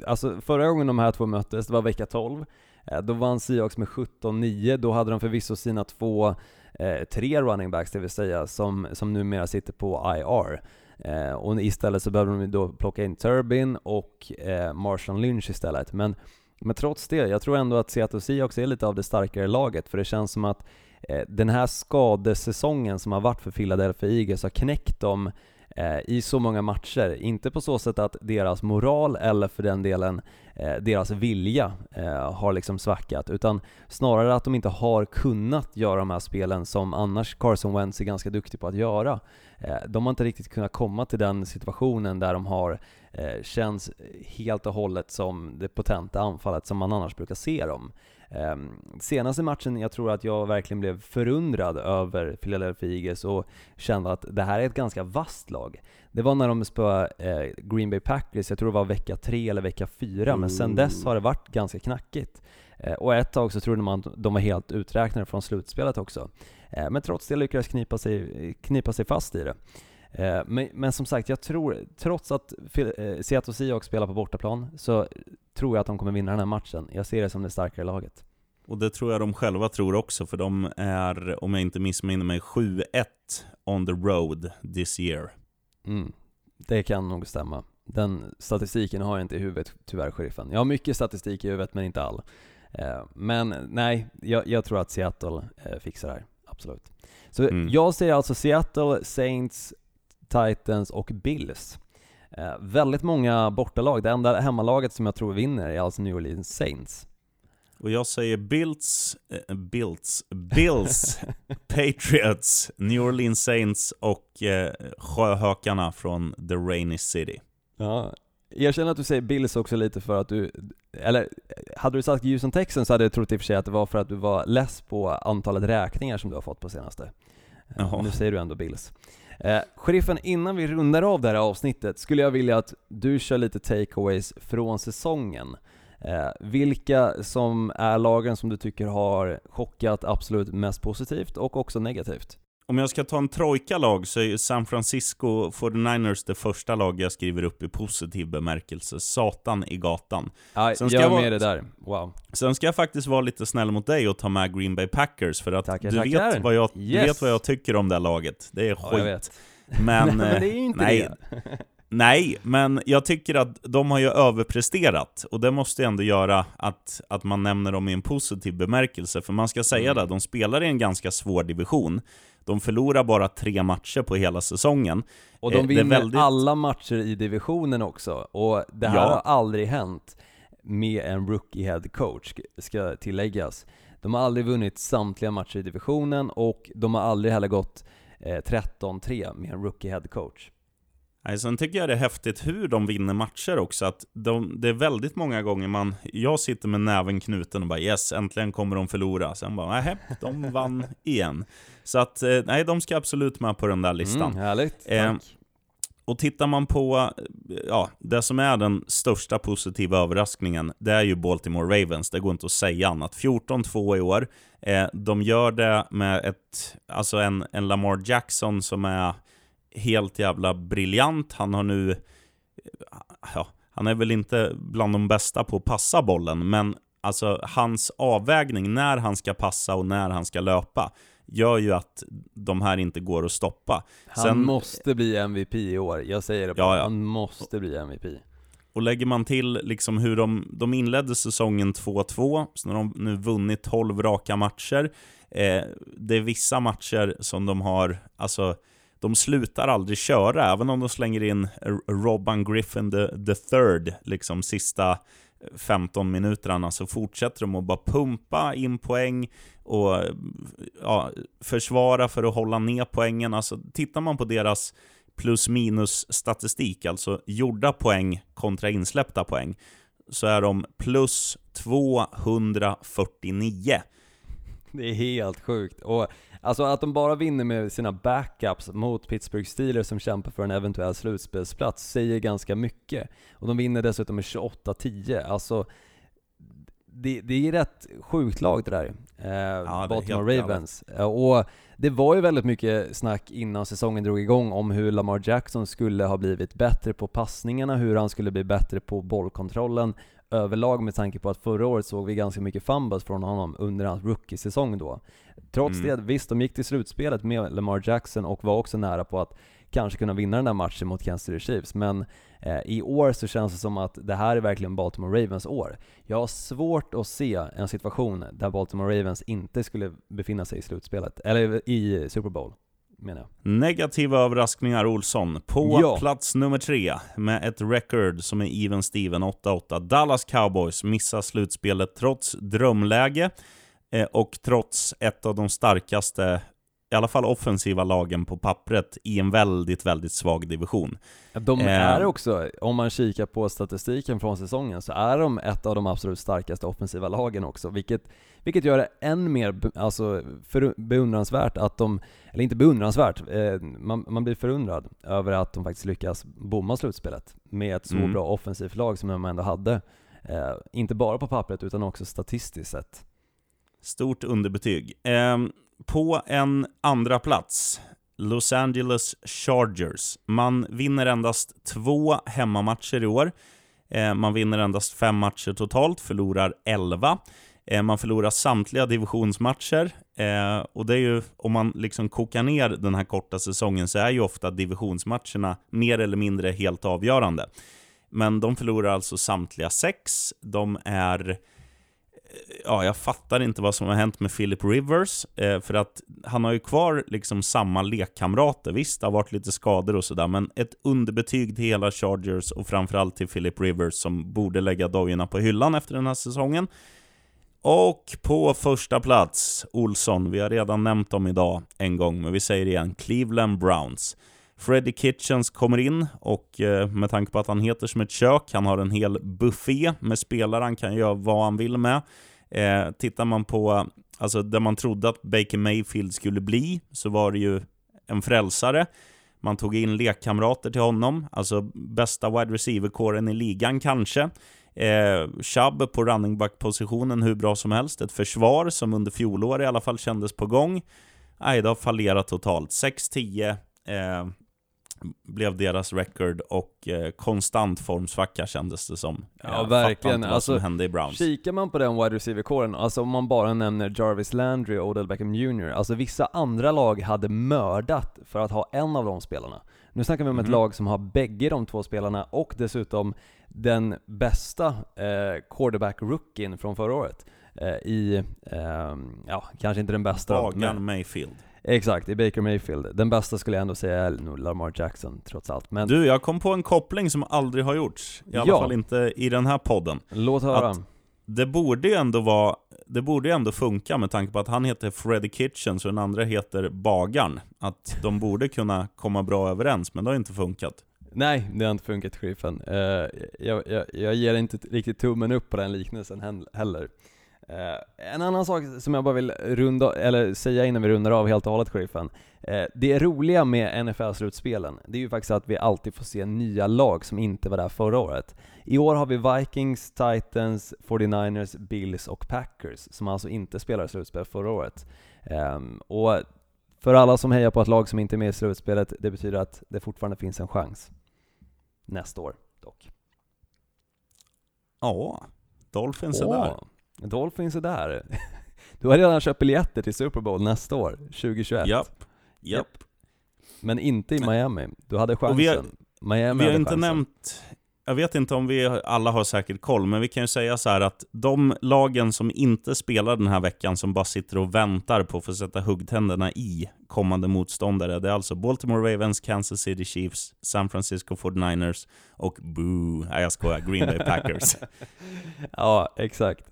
[0.07, 2.45] alltså förra gången de här två möttes, det var vecka 12.
[2.86, 4.76] Eh, då vann Seahawks med 17-9.
[4.76, 6.34] Då hade de förvisso sina två,
[6.74, 10.61] eh, tre running backs, det vill säga, som, som numera sitter på IR.
[10.99, 15.93] Eh, och istället så behöver de då plocka in Turbin och eh, Marshall Lynch istället.
[15.93, 16.15] Men,
[16.61, 19.89] men trots det, jag tror ändå att Seattle Seahawks är lite av det starkare laget,
[19.89, 20.65] för det känns som att
[21.09, 25.31] eh, den här skadesäsongen som har varit för Philadelphia Eagles har knäckt dem
[25.77, 27.17] eh, i så många matcher.
[27.21, 30.21] Inte på så sätt att deras moral eller för den delen
[30.55, 35.99] eh, deras vilja eh, har liksom svackat, utan snarare att de inte har kunnat göra
[35.99, 39.21] de här spelen som annars Carson Wentz är ganska duktig på att göra.
[39.61, 42.81] Eh, de har inte riktigt kunnat komma till den situationen där de har
[43.13, 43.91] eh, känns
[44.27, 47.93] helt och hållet som det potenta anfallet som man annars brukar se dem.
[48.31, 48.69] Ehm,
[49.01, 53.47] senaste matchen, jag tror att jag verkligen blev förundrad över Philadelphia Eagles och
[53.77, 55.81] kände att det här är ett ganska vasst lag.
[56.13, 59.49] Det var när de spöade eh, Green Bay Packers, jag tror det var vecka tre
[59.49, 60.41] eller vecka fyra, mm.
[60.41, 62.43] men sen dess har det varit ganska knackigt.
[62.99, 66.29] och ett tag så trodde man att de var helt uträknade från slutspelet också.
[66.71, 69.55] Eh, men trots det lyckades knipa sig, knipa sig fast i det.
[70.12, 74.79] Eh, men, men, som sagt, jag tror, trots att eh, Seattle Seahawks spelar på bortaplan,
[74.79, 75.09] så
[75.55, 76.89] tror jag att de kommer vinna den här matchen.
[76.93, 78.25] Jag ser det som det starkare laget.
[78.66, 82.25] Och det tror jag de själva tror också, för de är, om jag inte missminner
[82.25, 82.85] mig, 7-1
[83.64, 85.31] on the road this year.
[85.87, 86.12] Mm,
[86.57, 87.64] det kan nog stämma.
[87.85, 90.51] Den statistiken har jag inte i huvudet, tyvärr, sheriffen.
[90.51, 92.23] Jag har mycket statistik i huvudet, men inte all.
[93.14, 95.49] Men nej, jag, jag tror att Seattle
[95.81, 96.25] fixar det här
[96.59, 96.93] absolut.
[97.31, 97.69] Så mm.
[97.69, 99.75] jag ser alltså Seattle, Saints,
[100.29, 101.79] Titans och Bills.
[102.31, 104.03] Eh, väldigt många bortalag.
[104.03, 107.09] Det enda hemmalaget som jag tror vinner är alltså New Orleans Saints.
[107.79, 109.17] Och jag säger Bills,
[109.49, 111.21] eh, Bills, Bills,
[111.69, 117.41] Patriots, New Orleans Saints och eh, Sjöhökarna från The Rainy City.
[117.77, 118.13] Ja,
[118.49, 120.51] jag känner att du säger Bills också lite för att du,
[120.93, 121.29] eller
[121.77, 123.71] hade du sagt Houston Texans så hade jag trott i och för sig att det
[123.71, 127.13] var för att du var less på antalet räkningar som du har fått på senaste.
[127.77, 128.03] Jaha.
[128.03, 128.93] Nu säger du ändå Bills.
[129.41, 133.39] Eh, sheriffen, innan vi rundar av det här avsnittet skulle jag vilja att du kör
[133.39, 135.57] lite takeaways från säsongen.
[136.01, 141.81] Eh, vilka som är lagen som du tycker har chockat absolut mest positivt och också
[141.81, 142.39] negativt?
[142.71, 147.12] Om jag ska ta en trojka-lag så är San Francisco 49ers det första lag jag
[147.12, 149.01] skriver upp i positiv bemärkelse.
[149.01, 150.31] Satan i gatan.
[150.55, 151.64] Ja, Sen jag ska är jag med vara- det där.
[151.79, 152.12] Wow.
[152.33, 155.43] Sen ska jag faktiskt vara lite snäll mot dig och ta med Green Bay Packers,
[155.43, 156.33] för att Tackar, du, tackar.
[156.33, 157.09] vet vad jag, Yes.
[157.09, 158.49] vet vad jag tycker om det här laget.
[158.53, 159.05] Det är Ja, skit.
[159.05, 159.33] vet.
[159.81, 161.43] Men, Nej, men eh, det är ju inte nej, det.
[161.91, 166.47] Nej, men jag tycker att de har ju överpresterat, och det måste ju ändå göra
[166.57, 170.03] att, att man nämner dem i en positiv bemärkelse, för man ska säga Mm.
[170.03, 172.01] det, de spelar i en ganska svår division.
[172.45, 175.03] De förlorar bara tre matcher på hela säsongen.
[175.41, 179.03] Och Eh, de är vinner väldigt- alla matcher i divisionen också, och det här Ja.
[179.24, 180.16] har aldrig hänt
[180.62, 183.66] med en rookie head coach, ska tilläggas.
[184.03, 187.84] De har aldrig vunnit samtliga matcher i divisionen, och de har aldrig heller gått
[188.20, 190.51] eh, 13-3 med en rookie head coach.
[191.25, 194.69] Nej, sen tycker jag det är häftigt hur de vinner matcher också, att de, det
[194.69, 198.77] är väldigt många gånger man, jag sitter med näven knuten och bara yes, äntligen kommer
[198.77, 199.35] de förlora.
[199.35, 201.45] Sen bara, nej, de vann igen.
[201.85, 204.33] Så att, eh, nej, de ska absolut med på den där listan.
[204.33, 205.14] Mm, härligt, Eh.
[206.05, 207.11] Och tittar man på,
[207.66, 212.11] ja, det som är den största positiva överraskningen, det är ju Baltimore Ravens.
[212.11, 213.16] Det går inte att säga annat.
[213.16, 214.29] 14-2 i år.
[214.62, 219.14] Eh, de gör det med ett, alltså en, en Lamar Jackson som är
[219.79, 221.33] helt jävla briljant.
[221.33, 221.97] Han har nu,
[223.35, 227.91] ja, han är väl inte bland de bästa på att passa bollen, men alltså hans
[227.99, 230.93] avvägning när han ska passa och när han ska löpa
[231.26, 232.03] gör ju att
[232.35, 233.85] de här inte går att stoppa.
[234.07, 236.66] Han sen- måste bli MVP i år, jag säger det bara.
[236.66, 236.83] Ja, ja.
[236.83, 238.07] Han måste bli MVP.
[238.72, 243.16] Och lägger man till liksom hur de, de inledde säsongen 2-2, så när de nu
[243.16, 244.93] vunnit 12 raka matcher.
[245.31, 245.62] Eh,
[245.97, 248.55] det är vissa matcher som de har, alltså,
[249.01, 251.49] de slutar aldrig köra, även om de slänger in
[251.89, 254.99] Robban Griffin the, the third, liksom sista
[255.57, 259.31] 15 minuterna, så fortsätter de att bara pumpa in poäng
[259.63, 259.97] och
[260.83, 263.35] ja, försvara för att hålla ner poängen.
[263.35, 264.75] Alltså, tittar man på deras
[265.17, 269.57] plus minus statistik, alltså gjorda poäng kontra insläppta poäng,
[270.09, 273.83] så är de plus 249.
[274.73, 275.83] Det är helt sjukt.
[275.83, 276.07] Och
[276.41, 280.51] alltså att de bara vinner med sina backups mot Pittsburgh Steelers som kämpar för en
[280.51, 283.09] eventuell slutspelsplats säger ganska mycket.
[283.32, 285.24] Och de vinner dessutom med 28-10.
[285.24, 285.66] Alltså,
[286.86, 288.93] det, det är rätt sjukt lag det där.
[289.18, 290.82] Eh, är Baltimore helt Ravens.
[290.82, 291.45] Eh, och
[291.76, 296.05] det var ju väldigt mycket snack innan säsongen drog igång om hur Lamar Jackson skulle
[296.05, 299.95] ha blivit bättre på passningarna, hur han skulle bli bättre på bollkontrollen
[300.30, 303.84] överlag med tanke på att förra året såg vi ganska mycket fumbles från honom under
[303.84, 305.01] hans rookie-säsong då.
[305.51, 305.97] Trots Mm.
[305.97, 309.32] det, visst de gick till slutspelet med Lamar Jackson och var också nära på att
[309.70, 312.05] kanske kunna vinna den där matchen mot Kansas City Chiefs, men
[312.43, 315.78] eh, i år så känns det som att det här är verkligen Baltimore Ravens år.
[316.07, 320.62] Jag har svårt att se en situation där Baltimore Ravens inte skulle befinna sig i
[320.62, 322.53] slutspelet, eller i Super Bowl.
[323.43, 325.41] Negativa överraskningar Olsson.
[325.47, 325.97] På Ja.
[325.99, 329.80] plats nummer tre, med ett record som är even Steven 8-8.
[329.80, 333.30] Dallas Cowboys missar slutspelet trots drömläge
[334.12, 336.43] och trots ett av de starkaste,
[336.93, 340.99] i alla fall offensiva lagen på pappret i en väldigt, väldigt svag division.
[341.32, 341.66] De Eh.
[341.66, 345.86] är också, om man kikar på statistiken från säsongen, så är de ett av de
[345.86, 348.03] absolut starkaste offensiva lagen också, vilket,
[348.45, 352.01] vilket gör det än mer alltså, för, beundransvärt att de,
[352.32, 357.34] eller inte beundransvärt, eh, man, man blir förundrad över att de faktiskt lyckas bomma slutspelet
[357.43, 358.12] med ett så Mm.
[358.12, 359.80] bra offensivt lag som de ändå hade.
[360.22, 363.05] Eh, inte bara på pappret utan också statistiskt sett.
[363.89, 364.93] Stort underbetyg.
[365.05, 365.39] Eh,
[365.86, 367.80] på en andra plats,
[368.18, 370.18] Los Angeles Chargers.
[370.26, 373.32] Man vinner endast två hemmamatcher i år.
[373.91, 377.18] Eh, man vinner endast fem matcher totalt, förlorar 11.
[377.66, 379.91] Eh, man förlorar samtliga divisionsmatcher.
[380.16, 383.99] Eh, och det är ju, om man liksom kokar ner den här korta säsongen, så
[383.99, 387.47] är ju ofta divisionsmatcherna mer eller mindre helt avgörande.
[388.11, 390.34] Men de förlorar alltså samtliga sex.
[390.41, 391.39] De är
[392.64, 396.45] ja, jag fattar inte vad som har hänt med Philip Rivers, eh, för att han
[396.45, 398.72] har ju kvar liksom samma lekkamrater.
[398.72, 402.66] Visst, det har varit lite skador och sådär, men ett underbetyg till hela Chargers och
[402.66, 406.68] framförallt till Philip Rivers som borde lägga dojorna på hyllan efter den här säsongen.
[407.62, 410.31] Och på första plats, Olsson.
[410.31, 412.95] Vi har redan nämnt dem idag en gång, men vi säger det igen.
[412.95, 414.16] Cleveland Browns.
[414.59, 418.51] Freddie Kitchens kommer in och eh, med tanke på att han heter som ett kök,
[418.53, 422.03] han har en hel buffé med spelare han kan göra vad han vill med.
[422.51, 423.87] Eh, tittar man på,
[424.19, 427.61] alltså där man trodde att Baker Mayfield skulle bli, så var det ju
[428.07, 428.87] en frälsare.
[429.41, 434.31] Man tog in lekkamrater till honom, alltså bästa wide receiver-kåren i ligan kanske.
[434.75, 438.01] Eh, Chubb på running back-positionen hur bra som helst.
[438.01, 440.83] Ett försvar som under fjolår i alla fall kändes på gång.
[441.41, 442.71] Nej, det har fallerat totalt.
[442.71, 443.57] 6-10
[443.89, 444.27] eh,
[445.25, 449.25] blev deras record och eh, konstant formsvacka kändes det som.
[449.43, 450.15] Ja, Jag verkligen.
[450.17, 451.19] Inte vad Alltså, som hände i Browns.
[451.19, 455.07] Kikar man på den wide receiver-kåren, alltså om man bara nämner Jarvis Landry och Odell
[455.07, 459.61] Beckham Jr, alltså vissa andra lag hade mördat för att ha en av de spelarna.
[459.93, 460.53] Nu snackar vi om ett Mhm.
[460.53, 463.15] lag som har bägge de två spelarna och dessutom
[463.49, 467.27] den bästa eh, quarterback-rookien från förra året.
[467.55, 471.33] Eh, I, ehm, ja, kanske inte den bästa då, men- Bagan Mayfield.
[471.69, 472.87] Exakt, i Baker Mayfield.
[472.97, 475.71] Den bästa skulle jag ändå säga är nog Lamar Jackson, trots allt.
[475.71, 478.23] Men Du, jag kom på en koppling som aldrig har gjorts.
[478.33, 478.61] I alla Ja.
[478.61, 480.01] fall inte i den här podden.
[480.09, 480.69] låt höra.
[480.69, 480.81] Att-
[481.27, 482.57] Det borde ju ändå vara
[482.87, 485.99] det borde ju ändå funka med tanke på att han heter Freddy Kitchens och den
[485.99, 487.41] andra heter Bagarn.
[487.61, 490.75] Att de borde kunna komma bra överens, men det har inte funkat.
[491.12, 492.62] Nej, det har inte funkat sheriffen.
[492.69, 492.75] Uh,
[493.39, 496.89] jag, jag, jag ger inte riktigt tummen upp på den liknelsen heller.
[497.49, 501.29] Eh, en annan sak som jag bara vill runda, eller säga innan vi rundar av
[501.29, 502.11] helt och hållet sheriffen.
[502.43, 506.67] Eh, det roliga med NFL-slutspelen, det är ju faktiskt att vi alltid får se nya
[506.67, 508.37] lag som inte var där förra året.
[508.65, 514.25] I år har vi Vikings, Titans, 49ers, Bills och Packers, som alltså inte spelade slutspel
[514.25, 514.87] förra året.
[515.23, 516.17] Ehm, och
[516.79, 519.39] för alla som hejar på ett lag som inte är med i slutspelet, det betyder
[519.39, 520.91] att det fortfarande finns en chans.
[521.85, 522.91] Nästa år dock.
[524.81, 525.27] Ja,
[525.71, 526.57] Dolphins är där.
[527.03, 528.07] Dolphins är där.
[528.81, 531.67] Du har redan köpt biljetter till Super Bowl nästa år, 2021.
[531.67, 532.05] Japp,
[532.41, 532.67] japp.
[533.61, 534.69] Men inte i Miami.
[534.87, 535.47] Du hade chansen.
[535.47, 535.65] Har-
[536.01, 536.81] Miami Vi har hade inte chansen.
[536.97, 537.43] nämnt,
[537.89, 540.70] jag vet inte om vi alla har säkert koll, men vi kan ju säga så
[540.70, 545.03] här att de lagen som inte spelar den här veckan, som bara sitter och väntar
[545.03, 549.84] på att få sätta huggtänderna i kommande motståndare, det är alltså Baltimore Ravens, Kansas City
[549.84, 554.57] Chiefs, San Francisco 49ers och boo, nej jag skojar, Green Bay Packers.
[555.53, 556.51] Ja, exakt.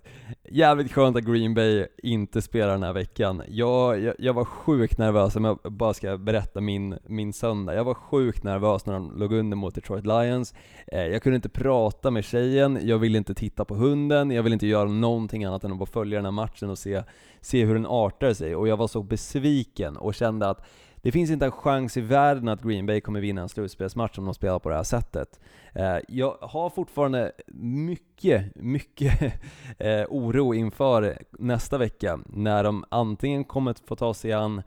[0.51, 3.43] Jävligt skönt att Green Bay inte spelar den här veckan.
[3.47, 7.75] Jag, jag, jag var sjukt nervös, om jag bara ska berätta min, min söndag.
[7.75, 10.53] Jag var sjukt nervös när de låg under mot Detroit Lions.
[10.87, 14.53] Eh, jag kunde inte prata med tjejen, jag ville inte titta på hunden, jag ville
[14.53, 17.03] inte göra någonting annat än att bara följa den här matchen och se,
[17.41, 18.55] se hur den artar sig.
[18.55, 20.65] Och jag var så besviken och kände att
[20.95, 24.25] det finns inte en chans i världen att Green Bay kommer vinna en slutspelsmatch om
[24.25, 25.39] de spelar på det här sättet.
[25.73, 29.21] Eh, jag har fortfarande mycket, mycket
[29.77, 34.61] eh, oro inför nästa vecka när de antingen kommer att få ta sig an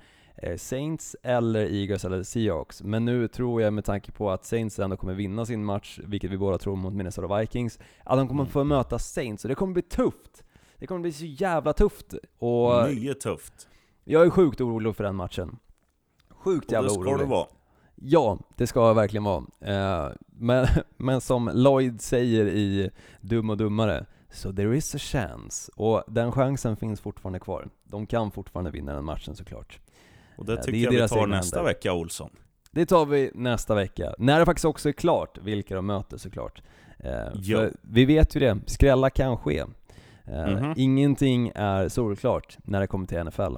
[0.57, 2.82] Saints eller Eagles eller Seahawks.
[2.82, 6.30] Men nu tror jag med tanke på att Saints ändå kommer vinna sin match, vilket
[6.30, 9.72] vi båda tror mot Minnesota Vikings, att de kommer få möta Saints och det kommer
[9.72, 10.45] bli tufft.
[10.78, 12.14] Det kommer bli så jävla tufft.
[12.38, 13.68] Och Mycket tufft.
[14.05, 15.59] jag är sjukt orolig för den matchen.
[16.30, 17.18] Sjukt Och det jävla ska orolig.
[17.18, 17.47] det vara.
[17.95, 19.45] Ja, det ska jag verkligen vara.
[19.61, 20.66] Eh, men,
[20.97, 25.72] men som Lloyd säger i Dum och Dummare, so there is a chance.
[25.76, 27.68] Och den chansen finns fortfarande kvar.
[27.84, 29.80] De kan fortfarande vinna den matchen såklart.
[30.41, 31.72] Och det Eh, det tycker är jag vi tar nästa händer.
[31.72, 32.30] vecka, Olsson.
[32.70, 36.62] Det tar vi nästa vecka, när det faktiskt också är klart vilka de möter såklart.
[36.99, 39.59] Eh, vi vet ju det, skrälla kan ske.
[39.59, 40.74] Eh, Mhm.
[40.76, 43.57] Ingenting är solklart när det kommer till NFL.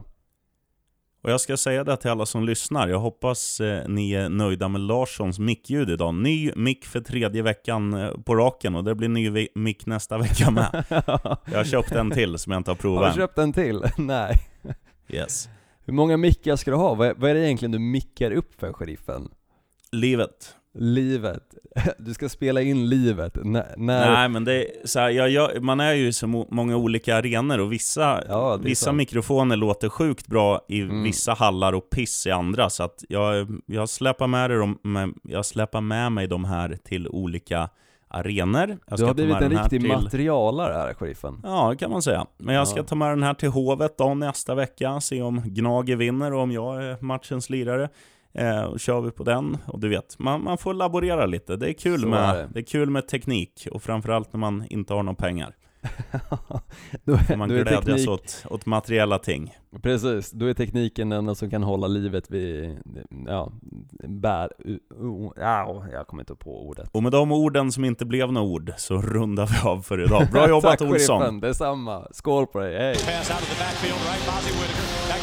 [1.24, 2.88] Och jag ska säga det till alla som lyssnar.
[2.88, 6.14] Jag hoppas eh, ni är nöjda med Larssons mickljud idag.
[6.14, 10.50] Ny mick för tredje veckan eh, på raken och det blir ny mick nästa vecka
[10.50, 10.84] med.
[11.44, 13.26] Jag har köpt en till som jag inte har Har provat du än.
[13.28, 13.82] köpt en till?
[13.98, 14.34] Nej.
[15.08, 15.48] Yes.
[15.84, 16.94] Hur många mickar ska du ha?
[16.94, 19.28] Vad är, vad är det egentligen du mickar upp för, sheriffen?
[19.92, 20.54] Livet.
[20.78, 21.42] Livet.
[21.98, 23.36] Du ska spela in livet.
[23.36, 24.10] N när...
[24.14, 27.16] Nej men det är så här, jag, jag, man är ju i så många olika
[27.16, 28.96] arenor och vissa, Ja, vissa sant.
[28.96, 31.02] mikrofoner låter sjukt bra i Mm.
[31.02, 32.70] vissa hallar och piss i andra.
[32.70, 36.78] Så att jag, jag, släpar med det, de- med, jag släpar med mig de här
[36.84, 37.68] till olika
[38.12, 38.78] arenor.
[38.86, 39.88] Jag du har blivit med en riktig till...
[39.88, 41.40] materialare här, sheriffen.
[41.44, 42.26] Ja, det kan man säga.
[42.38, 42.84] Men jag ska Ja.
[42.84, 46.52] ta med den här till Hovet då nästa vecka, se om Gnager vinner och om
[46.52, 47.88] jag är matchens lirare.
[48.34, 49.58] Eh, kör vi på den.
[49.66, 51.56] Och du vet, man, man får laborera lite.
[51.56, 52.48] Det är, kul Så är med, det.
[52.52, 52.60] det.
[52.60, 55.54] är kul med teknik och framförallt när man inte har några pengar.
[57.04, 59.54] då, Får man då är glädjas teknik, åt, åt materiella ting.
[59.82, 62.78] precis, då är tekniken den enda som kan hålla livet vid,
[63.26, 63.52] ja,
[64.08, 66.88] bär, u, u, ja, jag kommer inte på ordet.
[66.92, 70.26] Och med de orden som inte blev några ord så rundar vi av för idag.
[70.32, 71.18] Bra jobbat Tack Olsson!
[71.20, 72.06] sheriffen, detsamma.
[72.10, 72.96] Skål på dig, hej!
[75.08, 75.22] Back